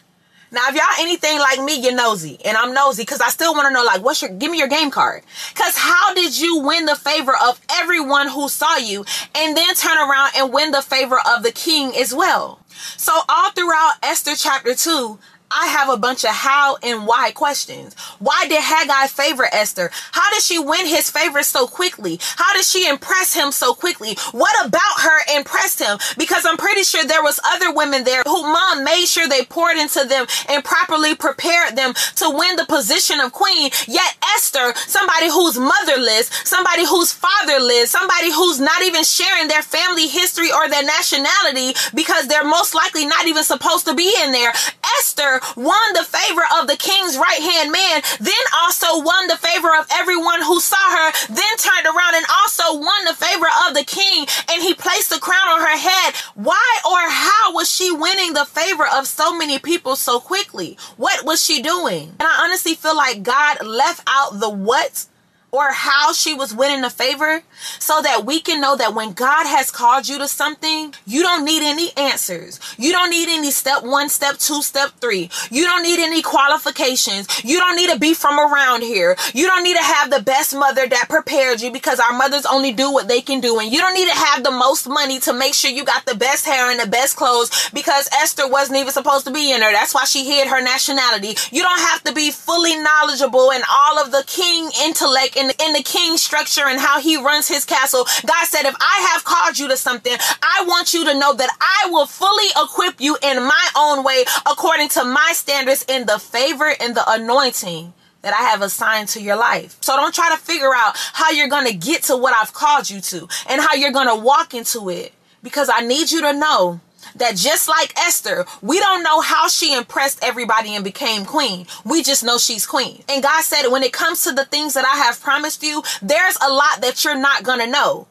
Now, 0.53 0.69
if 0.69 0.75
y'all 0.75 0.83
anything 0.99 1.39
like 1.39 1.59
me, 1.63 1.81
you're 1.81 1.95
nosy, 1.95 2.37
and 2.45 2.55
I'm 2.55 2.75
nosy 2.75 3.01
because 3.01 3.21
I 3.21 3.29
still 3.29 3.55
want 3.55 3.67
to 3.67 3.73
know, 3.73 3.83
like, 3.83 4.03
what's 4.03 4.21
your, 4.21 4.29
give 4.29 4.51
me 4.51 4.59
your 4.59 4.67
game 4.67 4.91
card. 4.91 5.23
Because 5.51 5.75
how 5.75 6.13
did 6.13 6.39
you 6.39 6.59
win 6.59 6.85
the 6.85 6.95
favor 6.95 7.33
of 7.43 7.59
everyone 7.71 8.29
who 8.29 8.47
saw 8.47 8.77
you 8.77 9.03
and 9.33 9.57
then 9.57 9.73
turn 9.73 9.97
around 9.97 10.33
and 10.37 10.53
win 10.53 10.69
the 10.69 10.83
favor 10.83 11.17
of 11.25 11.41
the 11.41 11.51
king 11.51 11.95
as 11.97 12.13
well? 12.13 12.59
So, 12.97 13.13
all 13.27 13.51
throughout 13.51 13.93
Esther 14.03 14.35
chapter 14.35 14.75
2, 14.75 15.17
I 15.55 15.67
have 15.67 15.89
a 15.89 15.97
bunch 15.97 16.23
of 16.23 16.31
how 16.31 16.77
and 16.81 17.05
why 17.05 17.31
questions. 17.31 17.93
Why 18.19 18.47
did 18.47 18.61
Hegai 18.61 19.07
favor 19.07 19.47
Esther? 19.51 19.91
How 20.11 20.29
did 20.31 20.41
she 20.41 20.57
win 20.57 20.87
his 20.87 21.11
favor 21.11 21.43
so 21.43 21.67
quickly? 21.67 22.19
How 22.37 22.53
did 22.53 22.65
she 22.65 22.87
impress 22.89 23.33
him 23.33 23.51
so 23.51 23.73
quickly? 23.75 24.17
What 24.31 24.65
about 24.65 25.01
her 25.01 25.37
impressed 25.37 25.79
him? 25.79 25.99
Because 26.17 26.45
I'm 26.45 26.57
pretty 26.57 26.83
sure 26.83 27.05
there 27.05 27.21
was 27.21 27.39
other 27.45 27.71
women 27.71 28.03
there 28.03 28.23
who 28.25 28.41
mom 28.41 28.83
made 28.83 29.05
sure 29.05 29.27
they 29.27 29.45
poured 29.45 29.77
into 29.77 30.05
them 30.05 30.25
and 30.49 30.63
properly 30.63 31.15
prepared 31.15 31.75
them 31.75 31.93
to 32.15 32.29
win 32.29 32.55
the 32.55 32.65
position 32.65 33.19
of 33.19 33.31
queen. 33.31 33.69
Yet 33.87 34.17
Esther, 34.35 34.73
somebody 34.87 35.29
who's 35.29 35.59
motherless, 35.59 36.29
somebody 36.43 36.85
who's 36.85 37.13
fatherless, 37.13 37.91
somebody 37.91 38.31
who's 38.31 38.59
not 38.59 38.81
even 38.81 39.03
sharing 39.03 39.47
their 39.47 39.61
family 39.61 40.07
history 40.07 40.51
or 40.51 40.67
their 40.67 40.83
nationality 40.83 41.73
because 41.93 42.27
they're 42.27 42.43
most 42.43 42.73
likely 42.73 43.05
not 43.05 43.27
even 43.27 43.43
supposed 43.43 43.85
to 43.85 43.93
be 43.93 44.13
in 44.23 44.31
there. 44.31 44.51
Esther 44.99 45.39
won 45.55 45.93
the 45.93 46.03
favor 46.03 46.43
of 46.59 46.67
the 46.67 46.77
king's 46.77 47.17
right 47.17 47.41
hand 47.41 47.71
man, 47.71 48.01
then 48.19 48.45
also 48.63 49.01
won 49.01 49.27
the 49.27 49.37
favor 49.37 49.69
of 49.77 49.87
everyone 49.91 50.41
who 50.41 50.59
saw 50.59 50.77
her, 50.77 51.11
then 51.29 51.57
turned 51.57 51.87
around 51.87 52.15
and 52.15 52.25
also 52.41 52.79
won 52.79 53.05
the 53.05 53.13
favor 53.13 53.47
of 53.67 53.73
the 53.73 53.83
king, 53.83 54.25
and 54.49 54.61
he 54.61 54.73
placed 54.73 55.09
the 55.09 55.19
crown 55.19 55.47
on 55.47 55.61
her 55.61 55.77
head. 55.77 56.15
Why 56.35 56.79
or 56.85 57.09
how 57.09 57.53
was 57.53 57.69
she 57.69 57.91
winning 57.91 58.33
the 58.33 58.45
favor 58.45 58.85
of 58.87 59.07
so 59.07 59.35
many 59.35 59.59
people 59.59 59.95
so 59.95 60.19
quickly? 60.19 60.77
What 60.97 61.25
was 61.25 61.43
she 61.43 61.61
doing? 61.61 62.09
And 62.19 62.27
I 62.27 62.43
honestly 62.43 62.75
feel 62.75 62.95
like 62.95 63.23
God 63.23 63.65
left 63.65 64.01
out 64.07 64.39
the 64.39 64.49
what 64.49 65.05
or 65.53 65.71
how 65.71 66.11
she 66.11 66.33
was 66.33 66.53
winning 66.53 66.81
the 66.81 66.89
favor 66.89 67.43
so 67.77 68.01
that 68.01 68.25
we 68.25 68.41
can 68.41 68.59
know 68.59 68.75
that 68.75 68.95
when 68.95 69.13
God 69.13 69.45
has 69.45 69.69
called 69.69 70.09
you 70.09 70.17
to 70.17 70.27
something, 70.27 70.95
you 71.05 71.21
don't 71.21 71.45
need 71.45 71.61
any 71.61 71.91
answers. 71.95 72.59
You 72.79 72.91
don't 72.91 73.11
need 73.11 73.29
any 73.29 73.51
step 73.51 73.83
one, 73.83 74.09
step 74.09 74.39
two, 74.39 74.63
step 74.63 74.89
three. 74.99 75.29
You 75.51 75.63
don't 75.65 75.83
need 75.83 75.99
any 75.99 76.23
qualifications. 76.23 77.27
You 77.45 77.59
don't 77.59 77.75
need 77.75 77.91
to 77.91 77.99
be 77.99 78.15
from 78.15 78.39
around 78.39 78.81
here. 78.81 79.15
You 79.35 79.45
don't 79.45 79.63
need 79.63 79.77
to 79.77 79.83
have 79.83 80.09
the 80.09 80.23
best 80.23 80.55
mother 80.55 80.87
that 80.87 81.05
prepared 81.07 81.61
you 81.61 81.71
because 81.71 81.99
our 81.99 82.13
mothers 82.17 82.47
only 82.47 82.71
do 82.73 82.91
what 82.91 83.07
they 83.07 83.21
can 83.21 83.39
do. 83.39 83.59
And 83.59 83.71
you 83.71 83.77
don't 83.77 83.93
need 83.93 84.09
to 84.09 84.17
have 84.17 84.43
the 84.43 84.51
most 84.51 84.89
money 84.89 85.19
to 85.19 85.33
make 85.33 85.53
sure 85.53 85.69
you 85.69 85.85
got 85.85 86.07
the 86.07 86.15
best 86.15 86.47
hair 86.47 86.71
and 86.71 86.79
the 86.79 86.87
best 86.89 87.15
clothes 87.15 87.69
because 87.75 88.09
Esther 88.11 88.49
wasn't 88.49 88.79
even 88.79 88.91
supposed 88.91 89.27
to 89.27 89.31
be 89.31 89.53
in 89.53 89.59
there. 89.59 89.71
That's 89.71 89.93
why 89.93 90.05
she 90.05 90.25
hid 90.25 90.47
her 90.47 90.63
nationality. 90.63 91.35
You 91.51 91.61
don't 91.61 91.79
have 91.79 92.03
to 92.05 92.13
be 92.13 92.31
fully 92.31 92.75
knowledgeable 92.75 93.51
in 93.51 93.61
all 93.69 93.99
of 93.99 94.11
the 94.11 94.23
king 94.25 94.71
intellect 94.81 95.37
in, 95.43 95.51
in 95.65 95.73
the 95.73 95.83
king 95.83 96.17
structure 96.17 96.65
and 96.65 96.79
how 96.79 96.99
he 96.99 97.17
runs 97.17 97.47
his 97.47 97.65
castle. 97.65 98.05
God 98.25 98.45
said, 98.45 98.63
if 98.65 98.75
I 98.79 99.09
have 99.11 99.23
called 99.23 99.59
you 99.59 99.67
to 99.69 99.77
something, 99.77 100.15
I 100.41 100.65
want 100.67 100.93
you 100.93 101.05
to 101.05 101.19
know 101.19 101.33
that 101.33 101.49
I 101.59 101.89
will 101.89 102.05
fully 102.05 102.47
equip 102.63 103.01
you 103.01 103.17
in 103.21 103.43
my 103.43 103.67
own 103.75 104.03
way 104.03 104.25
according 104.49 104.89
to 104.89 105.03
my 105.03 105.31
standards 105.33 105.85
in 105.87 106.05
the 106.05 106.19
favor 106.19 106.73
and 106.79 106.95
the 106.95 107.03
anointing 107.07 107.93
that 108.21 108.33
I 108.33 108.49
have 108.49 108.61
assigned 108.61 109.09
to 109.09 109.21
your 109.21 109.35
life. 109.35 109.77
So 109.81 109.95
don't 109.97 110.15
try 110.15 110.29
to 110.31 110.37
figure 110.37 110.73
out 110.73 110.95
how 110.95 111.31
you're 111.31 111.49
going 111.49 111.67
to 111.67 111.73
get 111.73 112.03
to 112.03 112.15
what 112.15 112.33
I've 112.33 112.53
called 112.53 112.89
you 112.89 113.01
to 113.01 113.27
and 113.49 113.61
how 113.61 113.73
you're 113.75 113.91
going 113.91 114.07
to 114.07 114.15
walk 114.15 114.53
into 114.53 114.89
it 114.89 115.13
because 115.43 115.69
I 115.71 115.81
need 115.81 116.09
you 116.09 116.21
to 116.21 116.33
know 116.33 116.79
that 117.15 117.35
just 117.35 117.67
like 117.67 117.97
Esther, 117.97 118.45
we 118.61 118.79
don't 118.79 119.03
know 119.03 119.21
how 119.21 119.47
she 119.47 119.75
impressed 119.75 120.23
everybody 120.23 120.75
and 120.75 120.83
became 120.83 121.25
queen. 121.25 121.65
We 121.85 122.03
just 122.03 122.23
know 122.23 122.37
she's 122.37 122.65
queen. 122.65 123.03
And 123.09 123.23
God 123.23 123.43
said, 123.43 123.69
when 123.69 123.83
it 123.83 123.93
comes 123.93 124.23
to 124.23 124.31
the 124.31 124.45
things 124.45 124.73
that 124.73 124.85
I 124.85 124.97
have 125.03 125.21
promised 125.21 125.63
you, 125.63 125.83
there's 126.01 126.37
a 126.41 126.51
lot 126.51 126.81
that 126.81 127.03
you're 127.03 127.17
not 127.17 127.43
going 127.43 127.59
to 127.59 127.67
know. 127.67 128.07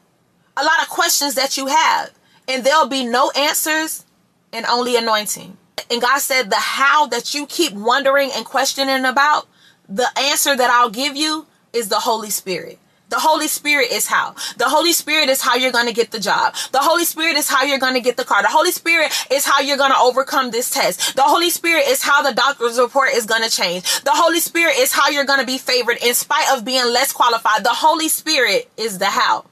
A 0.57 0.65
lot 0.65 0.83
of 0.83 0.89
questions 0.89 1.35
that 1.35 1.57
you 1.57 1.67
have. 1.67 2.11
And 2.49 2.65
there'll 2.65 2.89
be 2.89 3.05
no 3.05 3.31
answers 3.33 4.05
and 4.53 4.67
only 4.67 4.97
anointing. 4.97 5.57
And 5.91 6.01
God 6.01 6.19
said, 6.19 6.51
the 6.51 6.57
how 6.57 7.07
that 7.07 7.35
you 7.35 7.47
keep 7.47 7.73
wondering 7.73 8.31
and 8.35 8.45
questioning 8.45 9.05
about, 9.05 9.47
the 9.89 10.09
answer 10.19 10.57
that 10.57 10.71
I'll 10.71 10.91
give 10.91 11.17
you 11.17 11.47
is 11.73 11.89
the 11.89 12.01
Holy 12.01 12.31
Spirit. 12.31 12.79
The 13.13 13.21
Holy 13.21 13.47
Spirit 13.47 13.93
is 13.93 14.07
how. 14.07 14.35
The 14.57 14.71
Holy 14.71 14.95
Spirit 14.95 15.29
is 15.29 15.43
how 15.43 15.55
you're 15.55 15.71
going 15.71 15.87
to 15.87 15.93
get 15.93 16.13
the 16.13 16.19
job. 16.19 16.55
The 16.73 16.79
Holy 16.79 17.05
Spirit 17.05 17.37
is 17.37 17.47
how 17.47 17.63
you're 17.63 17.79
going 17.79 17.93
to 17.93 18.01
get 18.01 18.17
the 18.17 18.25
car. 18.25 18.41
The 18.41 18.49
Holy 18.49 18.71
Spirit 18.71 19.13
is 19.31 19.45
how 19.45 19.61
you're 19.61 19.77
going 19.77 19.91
to 19.91 19.99
overcome 19.99 20.51
this 20.51 20.71
test. 20.71 21.15
The 21.15 21.23
Holy 21.23 21.51
Spirit 21.51 21.85
is 21.89 22.03
how 22.03 22.23
the 22.23 22.33
doctor's 22.33 22.79
report 22.79 23.11
is 23.13 23.27
going 23.27 23.43
to 23.43 23.51
change. 23.51 24.01
The 24.01 24.13
Holy 24.15 24.41
Spirit 24.41 24.77
is 24.79 24.93
how 24.93 25.11
you're 25.11 25.27
going 25.27 25.41
to 25.41 25.47
be 25.47 25.59
favored 25.59 25.99
in 26.03 26.15
spite 26.15 26.57
of 26.57 26.65
being 26.65 26.87
less 26.87 27.13
qualified. 27.13 27.65
The 27.65 27.75
Holy 27.75 28.09
Spirit 28.09 28.71
is 28.79 28.97
the 28.97 29.11
how. 29.11 29.45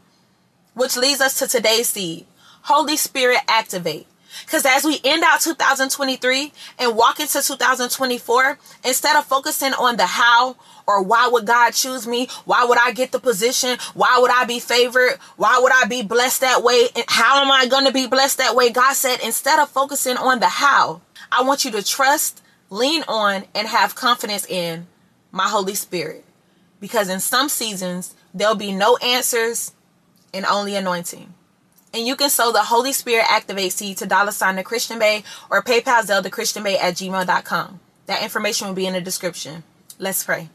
Which 0.72 0.96
leads 0.96 1.20
us 1.20 1.38
to 1.40 1.46
today's 1.46 1.90
seed. 1.90 2.24
Holy 2.62 2.96
Spirit 2.96 3.40
activate. 3.46 4.06
Because 4.44 4.64
as 4.64 4.84
we 4.84 5.00
end 5.04 5.22
out 5.24 5.40
2023 5.40 6.52
and 6.78 6.96
walk 6.96 7.20
into 7.20 7.42
2024, 7.42 8.58
instead 8.84 9.16
of 9.16 9.24
focusing 9.24 9.72
on 9.74 9.96
the 9.96 10.06
how 10.06 10.56
or 10.86 11.02
why 11.02 11.28
would 11.28 11.46
God 11.46 11.72
choose 11.72 12.06
me? 12.06 12.28
Why 12.44 12.64
would 12.64 12.78
I 12.78 12.92
get 12.92 13.12
the 13.12 13.20
position? 13.20 13.78
Why 13.94 14.18
would 14.20 14.30
I 14.30 14.44
be 14.44 14.58
favored? 14.58 15.18
Why 15.36 15.58
would 15.62 15.72
I 15.72 15.86
be 15.86 16.02
blessed 16.02 16.40
that 16.40 16.62
way? 16.62 16.88
And 16.96 17.04
how 17.08 17.42
am 17.42 17.50
I 17.50 17.66
going 17.66 17.86
to 17.86 17.92
be 17.92 18.06
blessed 18.06 18.38
that 18.38 18.56
way? 18.56 18.70
God 18.70 18.94
said, 18.94 19.20
instead 19.22 19.60
of 19.60 19.68
focusing 19.68 20.16
on 20.16 20.40
the 20.40 20.48
how, 20.48 21.00
I 21.30 21.42
want 21.42 21.64
you 21.64 21.70
to 21.72 21.82
trust, 21.84 22.42
lean 22.70 23.04
on, 23.06 23.44
and 23.54 23.68
have 23.68 23.94
confidence 23.94 24.44
in 24.46 24.86
my 25.30 25.48
Holy 25.48 25.74
Spirit. 25.74 26.24
Because 26.80 27.08
in 27.08 27.20
some 27.20 27.48
seasons, 27.48 28.14
there'll 28.34 28.54
be 28.54 28.72
no 28.72 28.96
answers 28.96 29.72
and 30.32 30.44
only 30.46 30.74
anointing. 30.74 31.34
And 31.92 32.06
you 32.06 32.14
can 32.16 32.30
sow 32.30 32.52
the 32.52 32.64
Holy 32.64 32.92
Spirit 32.92 33.26
Activate 33.28 33.72
seed 33.72 33.96
to 33.98 34.06
dollar 34.06 34.30
sign 34.30 34.56
the 34.56 34.62
Christian 34.62 34.98
Bae 34.98 35.24
or 35.50 35.62
PayPal 35.62 36.04
Zelda 36.04 36.30
Christian 36.30 36.62
Bae 36.62 36.74
at 36.74 36.94
gmail.com. 36.94 37.80
That 38.06 38.22
information 38.22 38.68
will 38.68 38.74
be 38.74 38.86
in 38.86 38.94
the 38.94 39.00
description. 39.00 39.64
Let's 39.98 40.24
pray. 40.24 40.50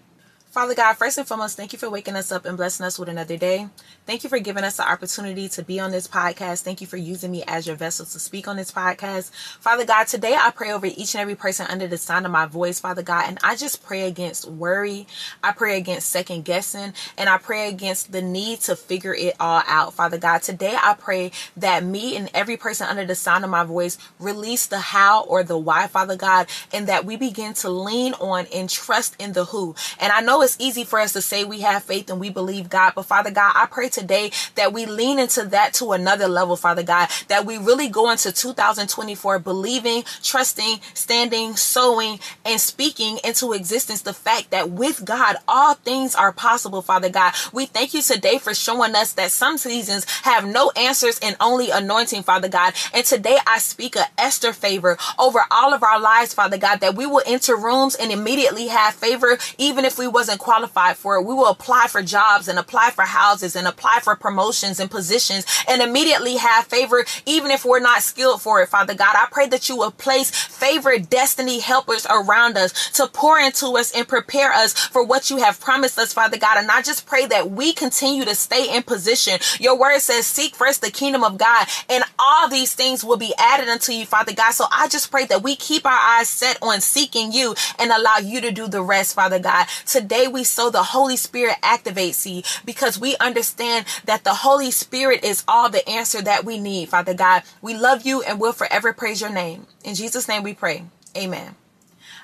Father 0.56 0.74
God, 0.74 0.94
first 0.94 1.18
and 1.18 1.28
foremost, 1.28 1.58
thank 1.58 1.74
you 1.74 1.80
for 1.80 1.90
waking 1.90 2.16
us 2.16 2.32
up 2.32 2.46
and 2.46 2.56
blessing 2.56 2.86
us 2.86 2.98
with 2.98 3.10
another 3.10 3.36
day. 3.36 3.68
Thank 4.06 4.24
you 4.24 4.30
for 4.30 4.40
giving 4.40 4.64
us 4.64 4.78
the 4.78 4.90
opportunity 4.90 5.50
to 5.50 5.62
be 5.62 5.82
on 5.82 5.92
this 5.92 6.08
podcast. 6.08 6.62
Thank 6.62 6.80
you 6.80 6.88
for 6.88 6.96
using 6.96 7.30
me 7.30 7.44
as 7.46 7.68
your 7.68 7.76
vessel 7.76 8.06
to 8.06 8.20
speak 8.20 8.48
on 8.48 8.56
this 8.56 8.72
podcast. 8.72 9.32
Father 9.60 9.84
God, 9.84 10.08
today 10.08 10.34
I 10.34 10.52
pray 10.52 10.72
over 10.72 10.86
each 10.86 11.14
and 11.14 11.22
every 11.22 11.36
person 11.36 11.68
under 11.70 11.88
the 11.88 11.98
sound 11.98 12.26
of 12.26 12.32
my 12.32 12.46
voice, 12.46 12.80
Father 12.80 13.04
God, 13.04 13.26
and 13.28 13.38
I 13.44 13.58
just 13.58 13.84
pray 13.84 14.08
against 14.08 14.50
worry. 14.50 15.08
I 15.44 15.52
pray 15.52 15.78
against 15.78 16.10
second 16.10 16.46
guessing, 16.46 16.94
and 17.18 17.28
I 17.28 17.38
pray 17.38 17.68
against 17.68 18.14
the 18.14 18.22
need 18.22 18.62
to 18.62 18.78
figure 18.78 19.14
it 19.14 19.36
all 19.42 19.62
out, 19.68 19.94
Father 19.94 20.18
God. 20.18 20.42
Today 20.42 20.78
I 20.82 20.94
pray 20.94 21.32
that 21.58 21.84
me 21.84 22.16
and 22.16 22.30
every 22.34 22.56
person 22.56 22.88
under 22.88 23.04
the 23.04 23.16
sound 23.16 23.44
of 23.44 23.50
my 23.50 23.66
voice 23.66 23.98
release 24.20 24.68
the 24.68 24.80
how 24.80 25.26
or 25.26 25.44
the 25.44 25.58
why, 25.58 25.88
Father 25.88 26.16
God, 26.16 26.48
and 26.72 26.88
that 26.88 27.04
we 27.04 27.18
begin 27.18 27.54
to 27.56 27.70
lean 27.70 28.14
on 28.22 28.46
and 28.56 28.70
trust 28.70 29.18
in 29.20 29.34
the 29.34 29.44
who. 29.44 29.76
And 30.00 30.14
I 30.14 30.22
know 30.22 30.45
it's 30.46 30.56
easy 30.60 30.86
for 30.86 31.00
us 31.00 31.14
to 31.14 31.22
say 31.22 31.44
we 31.44 31.62
have 31.62 31.84
faith 31.84 32.10
and 32.10 32.20
we 32.20 32.30
believe 32.30 32.70
God, 32.70 32.94
but 32.96 33.06
Father 33.06 33.32
God, 33.32 33.54
I 33.56 33.66
pray 33.66 33.90
today 33.90 34.32
that 34.56 34.72
we 34.72 34.86
lean 34.86 35.20
into 35.20 35.44
that 35.48 35.74
to 35.76 35.92
another 35.92 36.28
level, 36.28 36.56
Father 36.56 36.84
God, 36.84 37.10
that 37.28 37.46
we 37.46 37.58
really 37.58 37.90
go 37.90 38.10
into 38.12 38.32
2024 38.32 39.40
believing, 39.40 40.04
trusting, 40.24 40.80
standing, 40.94 41.56
sowing, 41.56 42.20
and 42.46 42.62
speaking 42.62 43.20
into 43.24 43.54
existence 43.54 44.04
the 44.04 44.14
fact 44.14 44.52
that 44.52 44.70
with 44.70 45.04
God, 45.04 45.38
all 45.48 45.74
things 45.74 46.16
are 46.16 46.32
possible, 46.32 46.82
Father 46.82 47.10
God. 47.10 47.34
We 47.52 47.66
thank 47.66 47.94
you 47.94 48.02
today 48.02 48.38
for 48.38 48.54
showing 48.54 48.96
us 48.96 49.14
that 49.14 49.32
some 49.32 49.58
seasons 49.58 50.06
have 50.24 50.48
no 50.48 50.72
answers 50.78 51.20
and 51.22 51.36
only 51.42 51.72
anointing, 51.72 52.24
Father 52.24 52.50
God. 52.50 52.74
And 52.94 53.06
today 53.06 53.38
I 53.48 53.58
speak 53.58 53.96
a 53.96 54.06
Esther 54.18 54.54
favor 54.54 54.98
over 55.18 55.42
all 55.50 55.74
of 55.74 55.84
our 55.84 56.00
lives, 56.00 56.34
Father 56.34 56.58
God, 56.58 56.82
that 56.82 56.96
we 56.96 57.06
will 57.06 57.24
enter 57.26 57.56
rooms 57.56 57.96
and 57.96 58.12
immediately 58.12 58.68
have 58.68 58.94
favor, 58.94 59.38
even 59.58 59.86
if 59.86 59.98
we 59.98 60.08
wasn't 60.08 60.35
wasn't 60.36 60.42
qualified 60.42 60.98
for 60.98 61.16
it. 61.16 61.24
We 61.24 61.34
will 61.34 61.48
apply 61.48 61.88
for 61.88 62.02
jobs 62.02 62.48
and 62.48 62.60
apply 62.60 62.92
for 62.92 63.04
houses 63.04 63.56
and 63.56 63.68
apply 63.68 64.00
for 64.04 64.16
promotions 64.16 64.80
and 64.80 64.90
positions 64.90 65.46
and 65.68 65.82
immediately 65.82 66.38
have 66.38 66.66
favor, 66.68 67.06
even 67.26 67.52
if 67.52 67.66
we're 67.66 67.80
not 67.80 68.02
skilled 68.02 68.42
for 68.42 68.62
it, 68.62 68.70
Father 68.70 68.94
God. 68.94 69.16
I 69.16 69.28
pray 69.32 69.48
that 69.48 69.70
you 69.70 69.78
will 69.78 69.92
place 69.92 70.30
favorite 70.32 71.10
destiny 71.10 71.60
helpers 71.60 72.06
around 72.10 72.58
us 72.58 72.92
to 72.92 73.08
pour 73.08 73.40
into 73.40 73.68
us 73.78 73.96
and 73.96 74.08
prepare 74.08 74.52
us 74.52 74.74
for 74.74 75.04
what 75.04 75.30
you 75.30 75.38
have 75.38 75.60
promised 75.60 75.98
us, 75.98 76.14
Father 76.14 76.38
God. 76.38 76.58
And 76.58 76.70
I 76.70 76.82
just 76.82 77.06
pray 77.06 77.26
that 77.28 77.52
we 77.52 77.74
continue 77.74 78.26
to 78.26 78.36
stay 78.36 78.76
in 78.76 78.84
position. 78.84 79.40
Your 79.60 79.78
word 79.78 80.00
says, 80.00 80.28
seek 80.28 80.56
first 80.56 80.82
the 80.82 80.92
kingdom 80.92 81.24
of 81.24 81.38
God 81.38 81.68
and 81.90 82.04
all 82.20 82.50
these 82.50 82.74
things 82.74 83.04
will 83.04 83.18
be 83.18 83.34
added 83.38 83.70
unto 83.70 83.92
you, 83.92 84.06
Father 84.06 84.34
God. 84.34 84.52
So 84.52 84.66
I 84.72 84.88
just 84.88 85.12
pray 85.12 85.26
that 85.26 85.44
we 85.44 85.56
keep 85.56 85.86
our 85.86 86.20
eyes 86.20 86.30
set 86.30 86.58
on 86.62 86.82
seeking 86.82 87.32
you 87.32 87.56
and 87.80 87.92
allow 87.92 88.18
you 88.18 88.42
to 88.42 88.52
do 88.52 88.68
the 88.68 88.82
rest, 88.82 89.16
Father 89.16 89.40
God. 89.40 89.68
Today 89.86 90.25
we 90.28 90.44
sow 90.44 90.70
the 90.70 90.84
Holy 90.84 91.18
Spirit 91.18 91.58
activates, 91.62 92.16
see, 92.16 92.44
because 92.64 93.00
we 93.00 93.16
understand 93.18 93.86
that 94.06 94.24
the 94.24 94.34
Holy 94.34 94.72
Spirit 94.72 95.24
is 95.24 95.44
all 95.48 95.70
the 95.70 95.88
answer 95.90 96.22
that 96.22 96.46
we 96.46 96.60
need, 96.60 96.90
Father 96.90 97.14
God. 97.14 97.44
We 97.62 97.76
love 97.76 98.06
you 98.06 98.22
and 98.24 98.40
will 98.40 98.54
forever 98.54 98.94
praise 98.94 99.22
your 99.22 99.30
name. 99.30 99.68
In 99.84 99.96
Jesus' 99.96 100.28
name 100.28 100.44
we 100.44 100.54
pray. 100.54 100.86
Amen. 101.18 101.56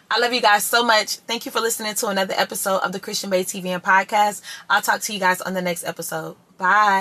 I 0.10 0.20
love 0.20 0.34
you 0.34 0.42
guys 0.42 0.66
so 0.66 0.84
much. 0.84 1.18
Thank 1.18 1.46
you 1.46 1.52
for 1.52 1.62
listening 1.62 1.96
to 1.96 2.08
another 2.08 2.34
episode 2.38 2.80
of 2.80 2.92
the 2.92 3.00
Christian 3.00 3.30
Bae 3.30 3.44
TV 3.44 3.68
and 3.68 3.82
podcast. 3.82 4.42
I'll 4.70 4.82
talk 4.82 5.00
to 5.02 5.14
you 5.14 5.20
guys 5.20 5.40
on 5.40 5.54
the 5.54 5.62
next 5.62 5.86
episode. 5.86 6.36
Bye. 6.58 7.00